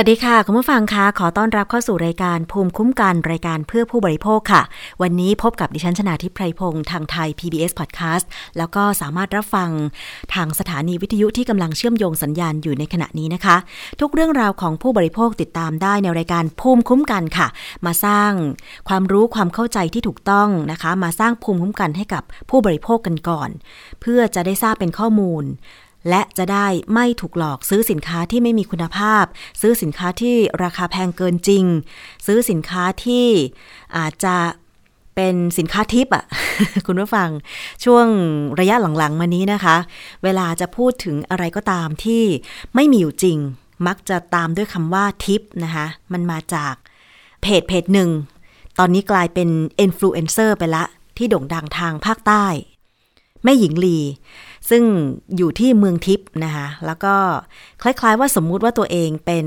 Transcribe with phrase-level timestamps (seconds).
[0.00, 4.62] วัสดีค่ะ คุณผู้ฟังคะขอต้อนรับเข้าสู่รายการภูมิคุ้มกันรายการเพื่อผู้บริโภคค่ะ
[5.02, 8.24] วันนี้พบกับดิฉันชนาทิพไพรพงศ์ทางไทย PBS Podcast
[8.58, 9.70] แล้วก็สามารถรับฟัง
[10.34, 13.56] ทางสถานีวิทยุที่กำลังเชื่อมโยงสัญญาณอยู่ในขณะนี้นะคะ
[14.00, 17.48] ทุกเรื่องราวของผู้บริโภคติดตามได้ในรายการภูมิคุ้มกันค่ะ
[17.86, 18.32] มาสร้าง
[18.88, 23.50] ความรู้ความเข้าใจที่ถูกต้องนะคะ มาสร้างภูมิคุ้มกันให้กับผู้บริโภคกันก่อน
[24.00, 25.44] เพื่อจะได้ทราบเป็นข้อมูล
[26.08, 29.24] และจะได้ไม่ถูกหลอกซื้อสินค้าที่ไม่มีคุณภาพ
[29.60, 31.64] ซื้อสินค้าที่ราคาแพงเกินจริง
[32.26, 33.26] ซื้อสินค้าที่
[33.96, 34.36] อาจจะ
[35.14, 36.24] เป็นสินค้าทิปอะ
[36.86, 37.30] คุณผู้ฟัง
[37.84, 38.06] ช่วง
[38.60, 39.76] ระยะหลังๆมานี้นะคะ
[40.24, 42.22] เวลาจะพูดถึงอะไรก็ตามที่
[42.74, 43.38] ไม่มีอยู่จริง
[43.86, 46.74] มักจะตามด้วยคำว่าทิพย์นะคะมันมาจาก
[47.42, 48.10] เพจเพจหนึ่ง
[48.78, 49.48] ตอนนี้กลายเป็น
[49.80, 50.84] อินฟลูเอนเซอร์ไปละ
[51.16, 52.46] ที่โด่งดังทางภาคใต้
[53.44, 53.98] แม่หญิงลี
[54.70, 54.82] ซึ่ง
[55.36, 57.14] อยู่ที่เมืองทิพย์นะคะแล้วก็
[57.82, 59.46] คล้ายๆว่าสมมุติว่าตัวเองเป็น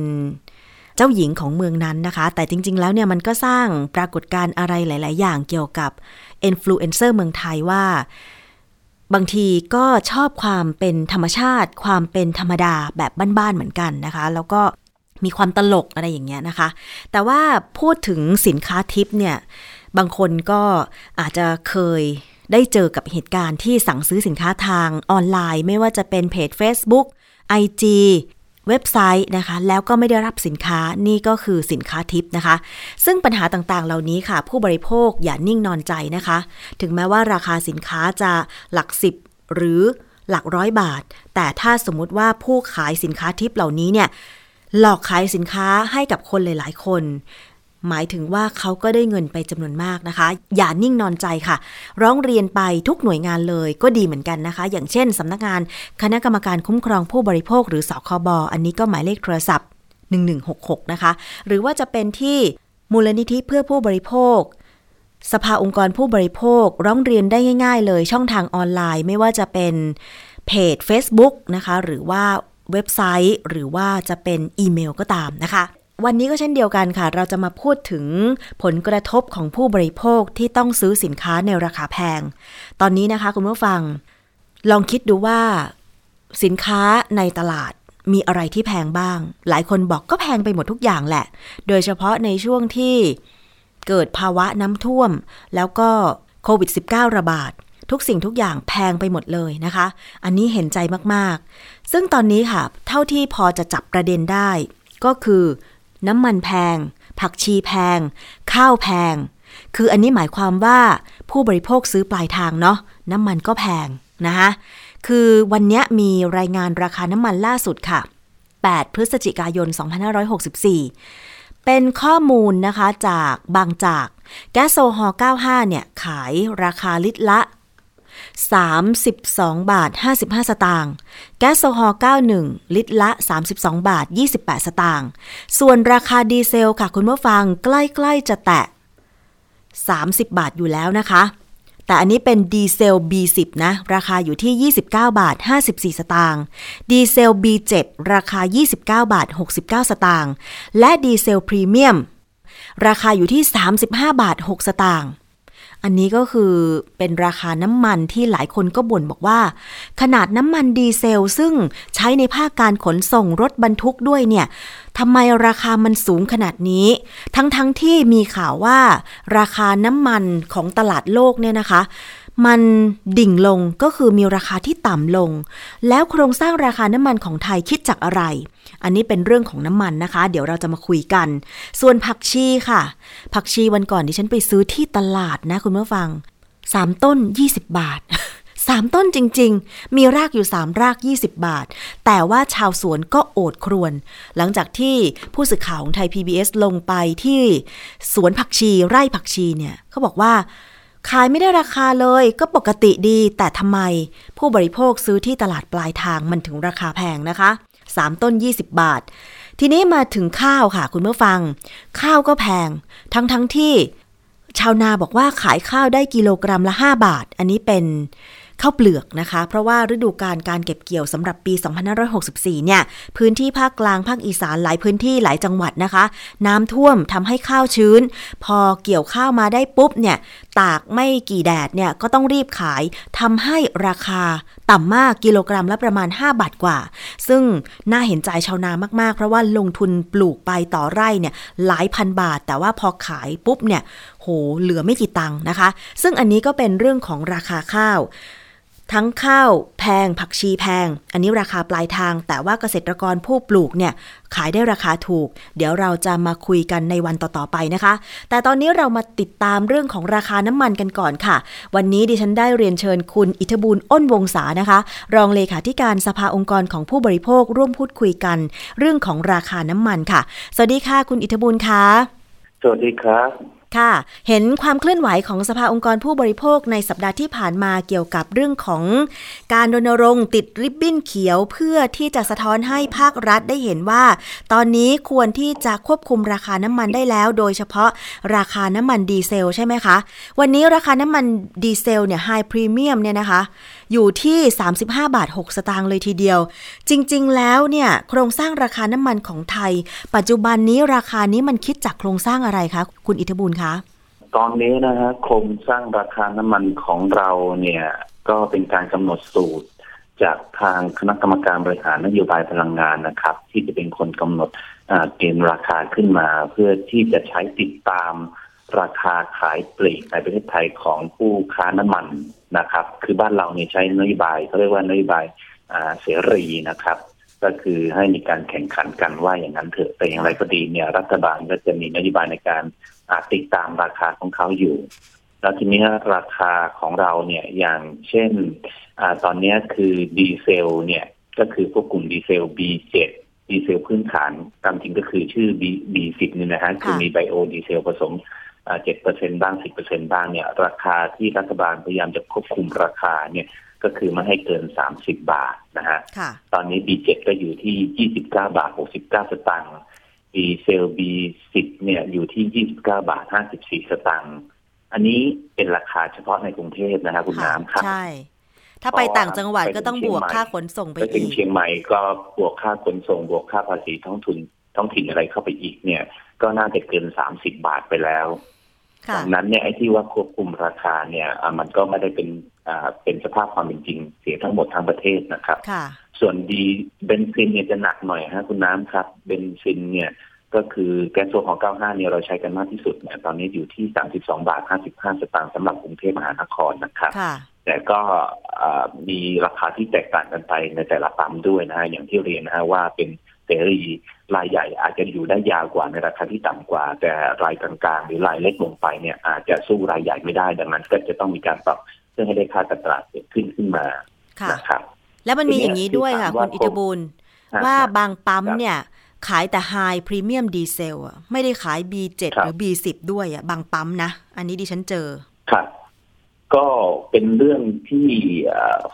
[0.95, 5.91] เจ้าหญิงของเมืองนั้นนะคะ แต่จริง ๆ แล้วเนี่ยมันก็สร้างปรากฏการณ์อะไรหลาย ๆ อย่างเกี่ยวกับ
[6.43, 7.83] อินฟลูเอนเซอร์เมืองไทยว่า
[9.13, 14.61] บางทีก็ชอบความเป็นธรรมชาติ ความเป็นธรรมดาแบบบ้าน ๆ เหมือนกันนะคะ แล้วก็
[15.23, 16.67] มีความตลกอะไรอย่างเงี้ยนะคะ
[17.11, 17.39] แต่ว่า
[17.79, 19.37] พูดถึงสินค้าทิพย์เนี่ย
[19.97, 20.61] บางคนก็
[21.19, 22.03] อาจจะเคย
[22.51, 27.07] ได้เจอกับเหตุการณ์ที่สั่งซื้อสินค้าทางออนไลน์ ไม่ว่าจะเป็นเพจ Facebook
[27.61, 27.83] IG
[28.67, 32.55] เว็บไซต์นะคะ แล้วก็ไม่ได้รับสินค้านี่ก็คือสินค้าทิพย์นะคะ
[33.05, 36.37] ซึ่งปัญหาต่างๆ เหล่านี้ค่ะ ผู้บริโภคอย่านิ่งนอนใจนะคะ
[36.81, 38.31] ถึงแม้ว่าราคาสินค้าจะ
[38.73, 39.15] หลักสิบ
[39.55, 39.81] หรือ
[40.29, 41.01] หลักร้อยบาท
[41.35, 44.07] แต่ถ้าสมมุติว่าผู้ขายสินค้าทิปเหล่านี้เนี่ย
[44.79, 47.03] หลอกขายสินค้าให้กับคนหลาย ๆ คน
[47.87, 50.27] หมายถึงว่าเขาก็ได้เงินไปจำนวนมากนะคะ
[50.57, 51.57] อย่านิ่งนอนใจค่ะ
[52.01, 55.61] ร้องเรียนไปทุกหน่วยงานเลยก็ดีเหมือนกันนะคะ อย่างเช่นสำนักงาน
[56.01, 59.67] คณะกรรมการคุ้มครองผู้บริโภคหรือสคบอันนี้ก็หมายเลขโทรศัพท์
[60.29, 61.11] 1166 นะคะ
[61.47, 62.39] หรือว่าจะเป็นที่
[62.93, 64.39] มูลนิธิเพื่อผู้บริโภค
[65.31, 69.73] สภาองค์กรผู้บริโภค ร้องเรียนได้ง่าย ๆ เลยช่องทางออนไลน์ไม่ว่าจะเป็น
[70.47, 72.23] เพจ Facebook นะคะ หรือว่า
[72.71, 75.63] เว็บไซต์ หรือว่าจะเป็นอีเมลก็ตามนะคะ
[76.05, 78.05] วันนี้ก็เช่นเดียวกันค่ะ เราจะมาพูดถึง
[78.63, 82.21] ผลกระทบของผู้บริโภคที่ต้องซื้อสินค้าในราคาแพง
[82.81, 83.81] ตอนนี้นะคะคุณผู้ฟัง
[84.69, 85.39] ลองคิดดูว่า
[86.43, 86.81] สินค้า
[87.17, 87.71] ในตลาด
[88.13, 91.25] มีอะไรที่แพงบ้าง หลายคนบอกก็แพงไปหมดทุกอย่างแหละ
[91.67, 92.95] โดยเฉพาะในช่วงที่
[93.87, 95.11] เกิดภาวะน้ำท่วม
[95.55, 95.89] แล้วก็
[96.43, 97.51] โควิด -19 ระบาด
[97.91, 99.85] ทุกสิ่งทุกอย่างแพงไปหมดเลยนะคะ
[100.23, 100.77] อันนี้เห็นใจ
[101.13, 104.51] มากๆ ซึ่งตอนนี้ค่ะ เท่าที่พอจะจับประเด็นได้
[105.05, 105.43] ก็คือ
[106.07, 106.77] น้ำมันแพง
[107.19, 107.99] ผักชีแพง
[108.53, 109.15] ข้าวแพง
[109.75, 110.79] คืออันนี้หมายความว่า
[111.29, 112.77] ผู้บริโภคซื้อปลายทางเนาะ
[113.11, 113.87] น้ำมันก็แพง
[114.25, 114.49] นะคะ
[115.07, 118.01] คือวันนี้มีรายงานราคาน้ำมันล่าสุดค่ะ
[118.49, 119.67] 8 พฤศจิกายน
[120.87, 124.07] 2564 เป็นข้อมูลนะคะจากบางจาก
[124.53, 126.33] แก๊สโซฮอล์95 เนี่ย ขาย
[126.63, 127.39] ราคาลิตรละ
[128.39, 129.89] 32 บาท
[130.19, 130.93] 55 สตางค์
[131.39, 131.97] แก๊สโซฮอล์
[132.37, 133.11] 91 ลิตรละ
[133.49, 134.05] 32 บาท
[134.35, 135.07] 28 สตางค์
[135.59, 138.63] ส่วนราคาดีเซลค่ะคุณผู้ฟังใกล้ๆจะแตะ
[139.49, 141.23] 30 บาทอยู่แล้วนะคะ
[141.85, 145.35] แต่อันนี้เป็นดีเซล B10 นะ ราคาอยู่ที่ 29 บาท
[145.67, 146.41] 54 สตางค์
[146.91, 147.73] ดีเซล B7
[148.13, 148.41] ราคา
[148.75, 149.27] 29 บาท
[149.59, 150.33] 69 สตางค์
[150.79, 151.97] และดีเซลพรีเมียม
[152.87, 153.43] ราคาอยู่ที่
[153.83, 155.09] 35 บาท 6 สตางค์
[155.83, 156.53] อันนี้ก็คือ
[156.97, 159.39] เป็นราคาน้ำมันที่หลายคนก็บ่นบอกว่า
[160.01, 161.53] ขนาดน้ำมันดีเซลซึ่ง
[161.95, 164.45] ใช้ในภาคการขนส่งรถบรรทุกด้วยเนี่ย
[164.97, 166.87] ทำไมราคามันสูงขนาดนี้
[167.35, 168.79] ทั้งๆทที่มีข่าวว่า
[169.37, 170.23] ราคาน้ำมัน
[170.53, 171.81] ของตลาดโลกเนี่ยนะคะ
[172.45, 172.61] มัน
[173.19, 175.31] ดิ่งลงก็คือมีราคาที่ต่ำลง
[175.87, 178.21] แล้วโครงสร้างราคาน้ำมันของไทยคิดจากอะไร
[178.83, 181.27] อันนี้เป็นเรื่องของน้ำมันนะคะ เดี๋ยวเราจะมาคุยกัน
[181.81, 182.81] ส่วนผักชีค่ะ
[183.33, 186.07] ผักชีวันก่อนดิฉันไปซื้อที่ตลาดนะคุณผู้ฟัง
[186.55, 187.17] 3 ต้น
[187.49, 188.01] 20 บาท
[188.67, 191.65] 3 ต้นจริง ๆ มีรากอยู่ 3 ราก 20 บาท
[192.05, 193.93] แต่ว่าชาวสวนก็โอดครวน
[194.37, 194.95] หลังจากที่
[195.33, 196.93] ผู้สื่อข่าวของไทย PBS ลงไป
[197.23, 197.41] ที่
[198.13, 200.33] สวนผักชีไร่ผักชีเนี่ยเขาบอกว่า
[201.09, 203.79] ขายไม่ได้ราคาเลยก็ปกติดีแต่ทำไม
[204.37, 207.51] ผู้บริโภคซื้อที่ตลาดปลายทางมันถึงราคาแพงนะคะ
[208.05, 209.01] 3 ต้น 20 บาท
[209.59, 211.39] ทีนี้มาถึงข้าวค่ะ คุณผู้ฟัง
[212.01, 212.69] ข้าวก็แพง
[213.13, 213.73] ทั้งทั้งที่
[214.59, 217.85] ชาวนาบอกว่าขายข้าวได้กิโลกรัมละ 5 บาท อันนี้เป็น
[218.61, 221.53] ข้าวเปลือกนะคะ เพราะว่าฤดูการการเก็บเกี่ยวสำหรับปี
[222.09, 222.81] 2564 เนี่ย
[223.17, 226.03] พื้นที่ภาคกลางภาคอีสานหลายพื้นที่หลายจังหวัดนะคะ
[226.47, 228.01] น้ำท่วมทำให้ข้าวชื้น
[228.43, 230.17] พอเกี่ยวข้าวมาได้ปุ๊บเนี่ย
[230.59, 232.83] ตากไม่กี่แดดเนี่ยก็ต้องรีบขาย
[233.19, 233.57] ทำให้
[233.87, 234.23] ราคา
[234.71, 236.77] ต่ำมากกิโลกรัมละประมาณ 5 บาทกว่า
[237.27, 237.43] ซึ่ง
[237.91, 241.33] น่าเห็นใจชาวนามาก ๆ เพราะว่าลงทุนปลูกไปต่อไร่เนี่ย
[241.67, 243.81] หลายพันบาท แต่ว่าพอขายปุ๊บเนี่ย
[244.21, 244.27] โห
[244.59, 245.69] เหลือไม่กี่ตังค์นะคะ
[246.01, 247.99] ซึ่งอันนี้ก็เป็นเรื่องของราคาข้าว
[248.93, 253.93] ทั้งข้าวแพงผักชีแพง อันนี้ราคาปลายทาง แต่ว่าเกษตรกรผู้ปลูกเนี่ย
[254.35, 255.27] ขายได้ราคาถูก
[255.57, 257.93] เดี๋ยวเราจะมาคุยกันในวันต่อๆไปนะคะ
[258.29, 261.37] แต่ตอนนี้เรามาติดตามเรื่องของราคาน้ำมันกันก่อนค่ะ
[261.75, 264.79] วันนี้ดิฉันได้เรียนเชิญคุณอิทธบูลอ้นวงศานะคะ
[265.15, 268.37] รองเลขาธิการสภาองค์กรของผู้บริโภคร่วมพูดคุยกัน
[268.79, 270.21] เรื่องของราคาน้ำมันค่ะ
[270.55, 271.83] สวัสดีค่ะ คุณอิทธบูลคะ
[272.61, 273.91] สวัสดีครับ ค่ะ
[274.27, 278.83] เห็นความเคลื่อนไหวของสภาองค์กรผู้บริโภคในสัปดาห์ที่ผ่านมาเกี่ยวกับเรื่องของ
[279.53, 284.03] การรณรงค์ติดริบบิ้นเขียวเพื่อที่จะสะท้อนให้ภาครัฐได้เห็นว่า
[284.53, 287.89] ตอนนี้ควรที่จะควบคุมราคาน้ำมันได้แล้ว โดยเฉพาะ
[288.35, 289.97] ราคาน้ำมันดีเซลใช่ไหมคะ
[290.39, 291.25] วันนี้ราคาน้ำมัน
[291.63, 293.41] ดีเซลเนี่ยไฮพรีเมียมเนี่ยนะคะ
[293.91, 294.39] อยู่ที่
[294.77, 294.83] 35
[295.15, 296.39] บาท 6 สตางค์เลยทีเดียว
[296.89, 299.73] จริงๆ แล้วเนี่ยโครงสร้างราคาน้ำมันของไทย
[300.15, 303.73] ปัจจุบันนี้ราคานี้มันคิดจากโครงสร้างอะไรคะ คุณอิทธบุญคะ
[304.35, 307.29] ตอนนี้นะฮะโครงสร้างราคาน้ำมันของเรา
[307.61, 307.85] เนี่ย
[308.29, 309.67] ก็เป็นการกำหนดสูตร
[310.23, 314.49] จากทางคณะกรรมการบริหารนโยบายพลังงานนะครับ ที่จะเป็นคนกำหนด
[315.17, 318.13] เกณฑ์ราคาขึ้นมา เพื่อที่จะใช้ติดตาม
[318.79, 322.05] ราคาขายปลีกในประเทศไทยของผู้ค้าน้ำมัน
[322.57, 325.25] นะครับ คือบ้านเราเนี่ยใช้นโยบายเขาเรียกว่านโยบาย
[326.01, 326.97] เสรีนะครับ
[327.43, 332.63] ก็คือให้มีการแข่งขันกันว่าอย่างนั้นเถอะแต่อย่างไรก็ดีเนี่ย รัฐบาลก็จะมีนโยบายในการ
[333.33, 334.77] ติดตามราคาของเขาอยู่
[335.41, 335.81] แล้วทีนี้
[336.15, 338.31] ราคาของเราเนี่ยอย่างเช่น
[338.99, 341.05] ตอนนี้คือดีเซลเนี่ย
[341.39, 342.95] ก็คือพวกกลุ่มดีเซล B7
[343.49, 344.31] ดีเซลพื้นฐาน
[344.63, 345.63] ตามจริงก็คือชื่อ B
[345.93, 348.13] B10 นี่นะฮะคือมีไบโอดีเซลผสม
[348.83, 353.47] เจ็ดเปอร์เซ็นบ้างสิบเปอร์เซ็นบ้างเนี่ย ราคาที่รัฐบาลพยายามจะควบคุมราคาเนี่ย
[353.83, 355.99] ก็คือไม่ให้เกินสามสิบบาทนะฮะ
[356.53, 359.71] ตอนนี้ B7 ก็อยู่ที่ยี่สิบเก้าบาทหกสิบเก้าสตางค์
[360.35, 364.39] ดีเซล B10 เนี่ยอยู่ที่ยี่สิบเก้าบาทห้าสิบสี่สตางค์
[364.93, 365.19] อันนี้
[365.55, 368.05] เป็นราคาเฉพาะในกรุงเทพนะฮะคุณน้ำครับใช่
[368.83, 371.99] ถ้าไปต่างจังหวัดก็ต้องบวกค่าขนส่งไปอีกไปถึงเชียงใหม่ก็
[372.37, 374.37] บวกค่าขนส่ง บวกค่าภาษีท้องถิ่น
[374.75, 376.03] ท้องถิ่นอะไรเข้าไปอีกเนี่ย
[376.41, 378.27] ก็น่าจะเกินสามสิบบาทไปแล้ว
[379.17, 381.29] ดังนั้นเนี่ยไอ้ที่ว่าควบคุมราคาเนี่ย
[381.59, 382.29] มันก็ไม่ได้เป็น
[383.03, 385.57] เป็นสภาพความเป็นจริง เสียทั้งหมดทั้งประเทศนะครับ
[386.19, 386.63] ส่วนดี
[387.05, 390.11] เบนซินเนี่ยจะหนักหน่อยฮะคุณน้ำครับเบนซินเนี่ย
[390.55, 393.85] ก็คือแก๊สโซฮอล์95 เนี่ยเราใช้กันมากที่สุดเนี่ยตอนนี้อยู่ที่
[394.17, 397.11] 32 บาท 55 สตางค์สำหรับกรุงเทพมหานครนะครับ
[397.65, 397.99] แต่ก็
[399.09, 403.09] มีราคาที่แตกต่างกันไปในแต่ละปั๊มด้วยนะฮะอย่างที่เรียนนะฮะว่าเป็น
[403.49, 403.81] เสรี
[404.35, 407.11] รายใหญ่อาจจะอยู่ได้ยาวกว่าในราคาที่ต่ำกว่า แต่
[407.43, 411.79] รายกลางๆ หรือรายเล็กลงไปเนี่ยอาจจะสู้รายใหญ่ไม่ได้ ดังนั้นก็จะต้องมีการปรับ
[412.11, 413.85] เพื่อให้ได้ค่าตลาดเกิดขึ้นขึ้นมา
[414.51, 414.81] นะครับ
[415.25, 416.99] แล้วมันมีอย่างนี้ด้วยค่ะ คุณอิทบุญ
[417.65, 418.77] ว่าบางปั๊มเนี่ย
[419.27, 419.73] ขายแต่ไฮ
[420.07, 425.07] พรีเมียมดีเซลอะไม่ได้ขาย B7 หรือ B10 ด้วยอะบางปั๊มนะ อันนี้ดิฉันเจอ
[425.51, 425.65] ครับ
[426.55, 426.67] ก็
[427.11, 428.09] เป็นเรื่องที่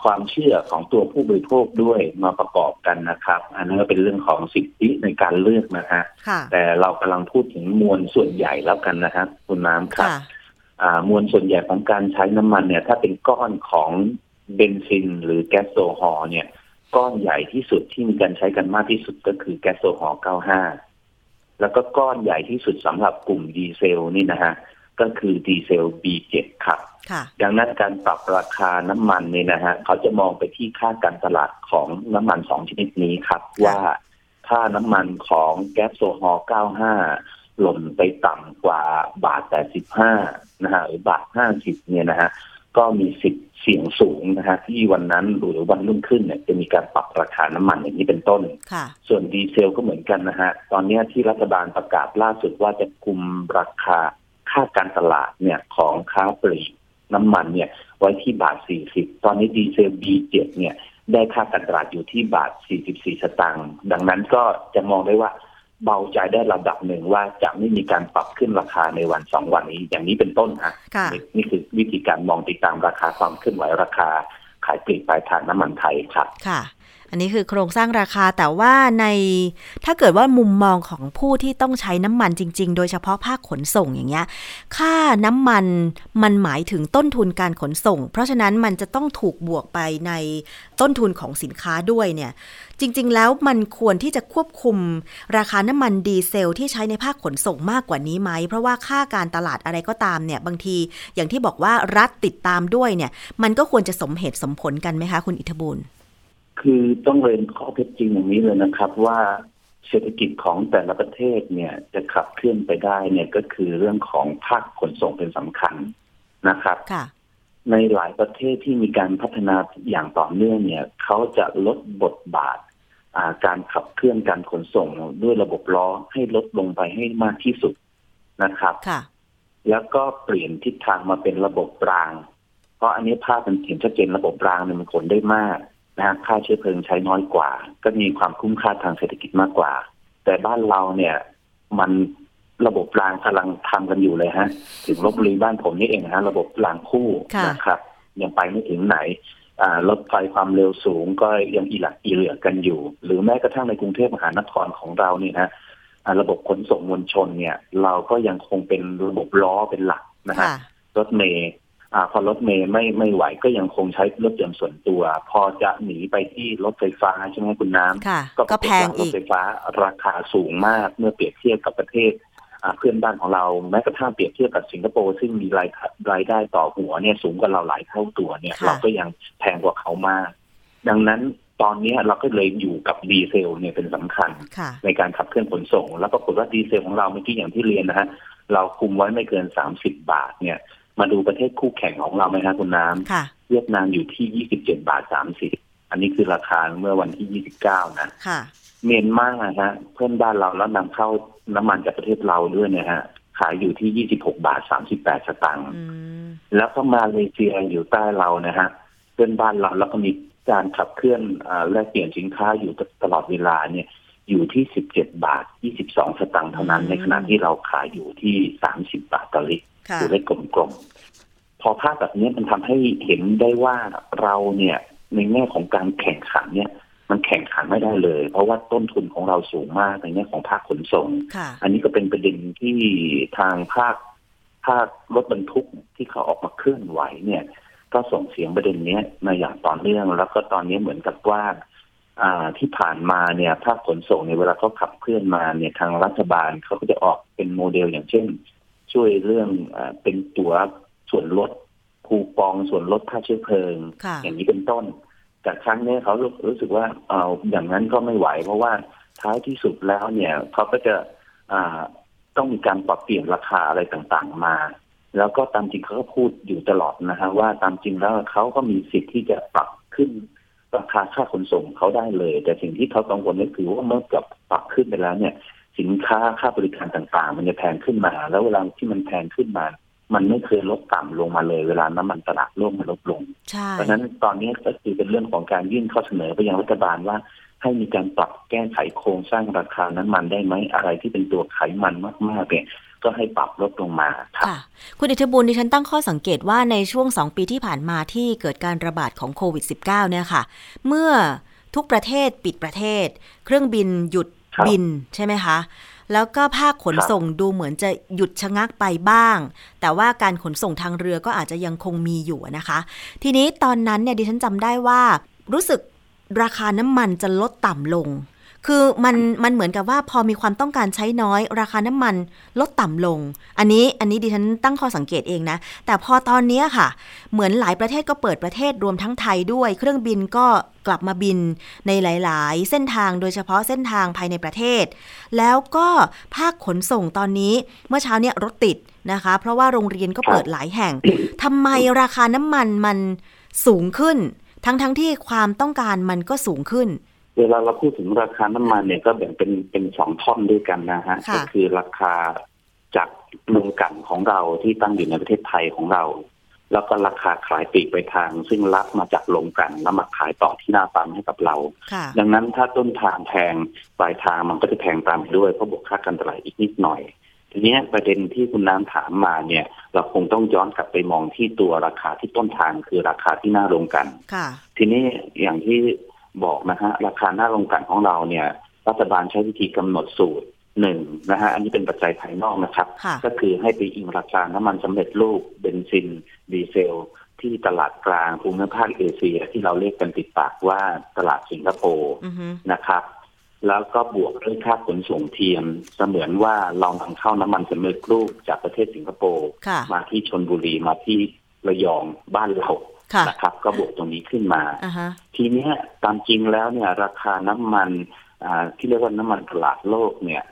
[0.02, 6.04] ความเชื่อของตัวผู้บริโภคด้วยมาประกอบกันนะครับ อันนั้นก็เป็นเรื่องของสิทธิในการเลือกนะฮะ
[6.52, 10.12] แต่เรากำลังพูดถึงมวลส่วนใหญ่แล้วกันนะครับคุณน้ำครับ
[11.09, 13.92] มวลส่วนใหญ่ของการใช้น้ำมันเนี่ย ถ้าเป็นก้อนของ
[14.56, 16.47] เบนซิน หรือแก๊สโซฮอล์เนี่ย
[16.95, 20.21] ก้อนใหญ่ที่สุดที่มีการใช้กันมากที่สุดก็คือแก๊สโซฮอล์
[20.92, 24.54] 95 แล้วก็ก้อนใหญ่ที่สุดสำหรับกลุ่มดีเซลนี่นะฮะ
[25.00, 26.80] ก็คือดีเซล B7 ครับ
[27.42, 33.80] ดังนั้นการปรับราคาน้ำมันเนี่ยนะฮะเขาจะมองไปที่ค่าการตลาดของน้ำมันสองชนิดนี้ครับ ว่า
[34.47, 36.45] ถ้าน้ำมันของแก๊สโซฮอล์
[37.02, 38.81] 95 หล่นไปต่ำกว่า
[39.26, 39.44] บาท
[40.04, 41.24] 85 นะฮะหรือบาท
[41.57, 42.30] 50 เนี่ยนะฮะ
[42.78, 48.42] ก็มีสิทธิ์เสี่ยงสูงนะฮะที่วันนั้นหรือวันรุ่งขึ้นเนี่ยจะมีการปรับราคาน้ำมันอย่างนี้เป็นต้น
[49.07, 53.19] ส่วนดีเซลก็เหมือนกันนะฮะตอนนี้ที่รัฐบาลประกาศล่าสุดว่าจะคุม
[53.57, 54.00] ราคา
[54.52, 56.71] ค่าการตลาดเนี่ยของค้าปลีก
[57.14, 57.69] น้ำมันเนี่ย
[58.00, 58.57] ไว้ที่บาท
[58.92, 60.76] 40 ตอนนี้ดีเซล B7 เนี่ย
[61.14, 62.52] ได้ค่าการตลาดอยู่ที่บาท
[62.88, 64.44] 44 สตางค์ดังนั้นก็
[64.76, 65.31] จะมองได้ว่า
[65.83, 70.74] เบาใจได้ระดับหนึ่งว่าจะไม่มีการปรับขึ้นราคาในวันสองวันนี้ อย่างนี้เป็นต้นฮะ
[71.35, 74.09] นี่คือวิธีการมองติดตามราคาความขึ้นไหวราคา
[74.66, 76.62] ขายปลีกปลายทางน้ำมันไทยครับค่ะ
[77.16, 79.06] อันนี้คือโครงสร้างราคาแต่ว่าใน
[79.86, 84.26] ถ้าเกิดว่ามุมมองของผู้ที่ต้องใช้น้ำมันจริง ๆ โดยเฉพาะภาคขนส่งอย่างเงี้ย
[84.78, 84.95] ค่า
[85.26, 85.66] น้ำมัน
[86.24, 90.12] มันหมายถึงต้นทุนการขนส่ง เพราะฉะนั้นมันจะต้องถูกบวกไปใน
[90.81, 92.31] ต้นทุนของสินค้าด้วยเนี่ย
[92.80, 94.78] จริง ๆ แล้วมันควรที่จะควบคุม
[95.38, 100.78] ราคาน้ำมันดีเซลที่ใช้ในภาคขนส่งมากกว่านี้ไหม เพราะว่าค่าการตลาดอะไรก็ตามเนี่ยบางที
[101.16, 103.12] อย่างที่บอกว่ารัฐติดตามด้วยเนี่ย
[103.44, 105.80] มันก็ควรจะสมเหตุสมผลกันไหมคะคุณอิทธบุญ
[106.62, 109.19] คือต้องเรียนข้อเท็จจริงอย่างนี้เลยนะครับ ว่า
[109.88, 115.76] เศรษฐกิจของแต่ละประเทศเนี่ยจะขับเคลื่อนไปได้เนี่ยก็คือเรื่องของภาคขนส่งเป็นสำคัญ
[116.50, 116.78] นะครับ
[117.71, 119.56] ในหลายประเทศที่มีการพัฒนา
[119.90, 122.59] อย่างต่อเนื่องเนี่ยเขาจะลดบทบาท
[123.45, 124.88] การขับเคลื่อนการขนส่ง
[125.24, 127.74] ด้วยระบบล้อให้ลดลงไปให้มากที่สุด
[128.44, 128.76] นะครับ
[129.69, 132.12] แล้วก็เปลี่ยนทิศทางมาเป็นระบบราง
[132.78, 135.57] เพราะอันนี้ภาพมันเห็นชัดเจนระบบรางเนี่ยมันขนได้มาก
[135.99, 137.49] นะค่าเชื้อเพลิงใช้น้อยกว่า
[137.83, 139.73] ก็มีความคุ้มค่าทางเศรษฐกิจมากกว่า
[140.23, 141.16] แต่บ้านเราเนี่ย
[141.80, 141.92] มัน
[142.68, 144.49] ระบบรางกำลังทำกันอยู่เลยฮะ
[144.85, 147.09] ถึงลบบุรีบ้านผมนี่เองฮะ ระบบรางคู่
[147.47, 147.80] นะครับ
[148.21, 148.97] ยังไปไม่ถึงไหน
[149.90, 155.52] รถไฟความเร็วสูงก็ยังอีหลักอีเหลือกันอยู่ หรือแม้กระทั่งในกรุงเทพมหานครของเรานี่นะ
[156.19, 160.47] ระบบขนส่งมวลชนเนี่ย เราก็ยังคงเป็นระบบล้อเป็นหลักนะฮะ
[160.97, 161.52] รถเมย์
[161.95, 169.42] อพอรถเมย์ไม่ไม่ไหวก็ยังคงใช้รถยนต์ส่วนตัว พอจะหนีไปที่รถไฟฟ้าใช่ไหมคุณน้ำก็แพงอีกรถไฟฟ้า
[169.83, 172.14] ราคาสูงมากเมื่อเปรียบเทียบกับประเทศ
[172.78, 175.69] เพื่อนบ้านของเราแม้กระทั่งเปรียบเทียบกับสิงคโปร์ซึ่งมีราย
[176.11, 179.07] รายได้ต่อหัวเนี่ยสูงกว่าเราหลายเท่าตัวเนี่ยเราก็ยัง
[179.40, 180.30] แพงกว่าเขามาก
[180.90, 181.21] ดังนั้น
[181.61, 184.31] ตอนนี้เราก็เลยอยู่กับดีเซลเนี่ยเป็นสำคัญ
[184.83, 188.07] ในการขับเคลื่อนขนส่ง แล้วปรากฏว่าดีเซลของเราเมื่อกี้อย่างที่เรียนนะฮะ
[188.54, 190.57] เราคุมไว้ไม่เกินสามสิบบาทเนี่ย
[190.99, 195.52] มาดูประเทศคู่แข่งของเราไหมครับคุณน้ำเวียดนามอยู่ที่ยี่สิบเจ็ดบาทสามสิบ
[195.90, 198.09] อันนี้คือราคาเมื่อวันที่ยี่สิบเก้านะ
[198.85, 199.28] เมียนมา
[199.61, 201.09] ฮะเพื่อนบ้านเราแล้วนำเข้า
[201.56, 203.04] น้ำมันจากประเทศเราด้วยเนี่ยฮะ
[203.40, 205.66] ขายอยู่ที่ยี่สิบหกบาทสามสิบแปดสตางค์
[206.56, 208.68] แล้วก็มาเลเซียอยู่ใต้เรานะฮะ
[209.14, 210.11] เพื่อนบ้านเราแล้วก็มี
[210.49, 211.21] การขับเคลื่อน
[211.71, 212.73] แลกเปลี่ยนสินค้าอยู่
[213.04, 213.87] ตลอดเวลาเนี่ย
[214.30, 219.66] อยู่ที่สิบเจ็ดบาทยี่สิบสองสตางค์เท่านั้น ในขณะที่เราขายอยู่ที่สามสิบบาทต่อลิตร
[220.01, 220.23] ตัวเลข
[220.56, 223.77] กลมๆ พอภาพแบบนี้มันทำให้เห็นได้ว่า
[224.21, 224.77] เราเนี่ย
[225.15, 226.71] ในแง่ของการแข่งขันเนี่ย
[227.09, 231.07] มันแข่งขันไม่ได้เลย เพราะว่าต้นทุนของเราสูงมากในแง่ของภาคขนส่ง
[231.61, 232.77] อันนี้ก็เป็นประเด็นที่
[233.37, 233.95] ทางภาค
[234.68, 235.65] ภาครถบรรทุก
[235.95, 237.44] ที่เขาออกมาเคลื่อนไหวเนี่ย
[237.94, 241.44] ก็ส่งเสียงประเด็นนี้มาอย่างต่อเนื่อง แล้วก็ตอนนี้เหมือนกับว่า
[242.21, 248.25] อ่าที่ผ่านมาเนี่ยภาคขนส่งเนี่ยเวลาเขาขับเคลื่อนมาเนี่ยทางรัฐบาลเขาก็จะออกเป็นโมเดลอย่างเช่น
[248.95, 250.54] ช่วยเรื่องอเป็นตั๋ว
[251.11, 251.52] ส่วนลด
[252.07, 253.75] คูปองส่วนลดค่าเชื้อเพลิง
[254.23, 254.85] อย่างนี้เป็นต้น
[255.44, 256.14] แต่ครั้งนี้เขา
[256.47, 258.71] รู้สึกว่าเอาอย่างนั้นก็ไม่ไหว เพราะว่า
[259.21, 260.95] ท้ายที่สุดแล้วเนี่ยเขาก็จะ
[261.52, 261.80] อ่า
[262.37, 264.56] ต้องมีการปรับเปลี่ยนราคาอะไรต่างๆมา
[265.18, 270.09] แล้วก็ตามจริงเขาก็พูดอยู่ตลอดนะฮะว่าตามจริงแล้วเขาก็มีสิทธิ์ที่จะปรับขึ้น
[270.75, 275.33] ราคาค่าขนส่งเขาได้เลย แต่สิ่งที่เขากังวลก็คือว่าเมื่อกับปรับขึ้นไปแล้วเนี่ย
[275.79, 279.65] สินค้าค่าบริการต่างๆ มันจะแพงขึ้นมา แล้วเวลาที่มันแพงขึ้นมา
[280.13, 283.21] มันไม่เคยลดต่ำลงมาเลย เวลาน้ำมันตลาดโลกมันลดลง
[283.71, 287.17] เพราะฉะนั้นตอนนี้ก็คือเป็นเรื่องของการยื่นข้อเสนอไปยังรัฐบาลว่า
[287.61, 291.94] ให้มีการปรับแก้ไขโครงสร้างราคาน้ำมันได้ไหมอะไรที่เป็นตัวไขมัน
[292.29, 292.65] มากๆเนี่ย
[293.03, 294.57] ก็ให้ปรับลดลงมาค่ะ
[294.99, 300.41] คุณอิทธิบุญดิฉันตั้งข้อสังเกตว่าในช่วงสองปีที่ผ่านมาที่เกิดการระบาดของโควิด -19 เนี่ยค่ะ
[300.87, 301.11] เมื่อ
[301.75, 303.07] ทุกประเทศปิดประเทศ
[303.45, 304.27] เครื่องบินหยุด
[304.68, 304.83] บิน
[305.16, 305.57] ใช่ไหมคะ
[306.14, 309.38] แล้วก็ภาคขนส่งดูเหมือนจะหยุดชะงักไปบ้าง
[309.81, 312.80] แต่ว่าการขนส่งทางเรือก็อาจจะยังคงมีอยู่นะคะ
[313.24, 315.02] ทีนี้ตอนนั้นเนี่ยดิฉันจำได้ว่า
[315.54, 315.80] รู้สึก
[316.42, 318.07] ราคาน้ำมันจะลดต่ำลง
[318.66, 322.16] คือมันมันเหมือนกับว่าพอมีความต้องการใช้น้อย ราคาน้ำมัน
[322.60, 323.19] ลดต่ำลง
[323.60, 326.88] อันนี้อันนี้ดิฉันตั้งข้อสังเกตเองนะ แต่พอตอนนี้ค่ะ
[327.34, 330.48] เหมือนหลายประเทศก็เปิดประเทศรวมทั้งไทยด้วย เครื่องบินก็
[330.88, 331.38] กลับมาบิน
[331.88, 334.84] ในหลาย ๆ เส้นทางโดยเฉพาะเส้นทางภายในประเทศ
[335.38, 335.88] แล้วก็
[336.36, 337.54] ภาคขนส่งตอนนี้
[337.90, 338.78] เมื่อเช้าเนี่ยรถติด
[339.12, 340.94] นะคะ เพราะว่าโรงเรียนก็เปิดหลายแห่ง
[341.44, 341.68] ทำไม
[342.02, 342.98] ราคาน้ำมันมัน
[343.66, 344.18] สูงขึ้น
[344.66, 346.90] ทั้งๆทที่ความต้องการมันก็สูงขึ้น
[347.37, 352.13] เวลาเราพูดถึงราคาน้ำมันเนี่ยก็แบ่งเป็นเป็นสองท่อนด้วยกันนะฮะ ก็คือราคา
[352.95, 353.09] จาก
[353.51, 356.04] โรงกันของเราที่ตั้งอยู่ในประเทศไทยของเรา
[356.73, 361.56] แล้วก็ราคาขายปีกไปทาง ซึ่งรับมาจากโรงกันแล้วมาขายต่อที่หน้าปั๊มให้กับเรา
[362.18, 363.56] ดังนั้นถ้าต้นทางแพง
[363.99, 367.01] ปลายทางมันก็จะแพงตามไปด้วยเพราะบวกค่าการตลาดอีกนิดหน่อย
[367.51, 374.07] ทีนี้ประเด็นที่คุณน้ำถามมาเนี่ย เราคงต้องย้อนกลับไปมองที่ตัวราคาที่ต้นทางคือราคาที่หน้าโรงกัน
[374.77, 375.04] ทีนี้
[375.42, 375.80] อย่างที่
[376.44, 378.47] บอกนะฮะราคาหน้าโรงกลั่นของเราเนี่ย
[378.87, 380.47] รัฐบาลใช้วิธีกำหนดสูตร
[380.81, 380.99] หนึ่ง
[381.31, 382.87] นะฮะอันนี้เป็นปัจจัยภายนอกนะครับ
[383.25, 386.07] ก็คือให้ไปอิงราคาน้ำมันสำเร็จรูปเบนซิน
[386.51, 386.95] ดีเซล
[387.42, 390.80] ที่ตลาดกลางภูมิภาคเอเชีย ที่เราเรียกกันติดปากว่า
[391.18, 392.15] ตลาดสิงคโปร์
[392.71, 393.04] นะครับ
[393.68, 395.65] แล้วก็บวกด้วยค่าขนส่งเทียม
[395.95, 399.49] เสมือนว่าเรานำเข้าน้ำมันสำเร็จรูปจากประเทศสิงคโปร์
[399.94, 401.19] มาที่ชนบุรีมาที่
[401.68, 402.04] ระยอง
[402.35, 402.71] บ้านเรา
[403.28, 404.64] นะครับ ก็บวกตรงนี้ขึ้นมา
[405.35, 405.68] ทีนี้
[406.04, 407.90] ตามจริงแล้วเนี่ย ราคาน้ำมัน
[408.78, 410.44] ที่เรียกว่าน้ำมันตลาดโลกเนี่ย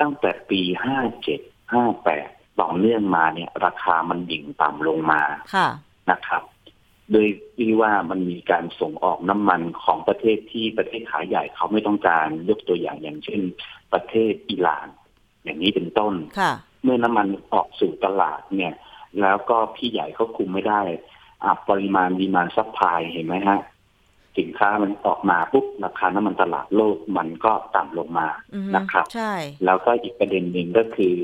[0.00, 1.40] ตั้งแต่ปีห้าเจ็ด
[1.72, 2.28] ห้าแปด
[2.60, 5.22] ต่อเนื่องมาเนี่ย ราคามันดิ่งต่ำลงมา
[5.54, 5.68] ค่ะ
[6.10, 6.42] นะครับ
[7.12, 13.40] โดยที่ว่ามันมีการส่งออกน้ำมันของประเทศที่ประเทศขาใหญ่เขาไม่ต้องการยกตัวอย่างอย่างเช่น
[13.92, 14.88] ประเทศอิหร่าน
[15.44, 16.14] อย่างนี้เป็นต้น
[16.82, 18.74] เมื่อน้ำมันออกสู่ตลาดเนี่ย
[19.20, 20.80] แล้วก็พี่ใหญ่เขาคุมไม่ได้
[21.68, 23.58] ปริมาณ demand supply เห็นไหมฮะ
[24.38, 28.28] สินค้ามันออกมาปุ๊บราคาน้ำมันตลาดโลกมันก็ต่ำลงมา
[28.76, 29.34] นะครับใช่
[29.64, 31.14] แล้วก็อีกประเด็นหนึ่งก็คือ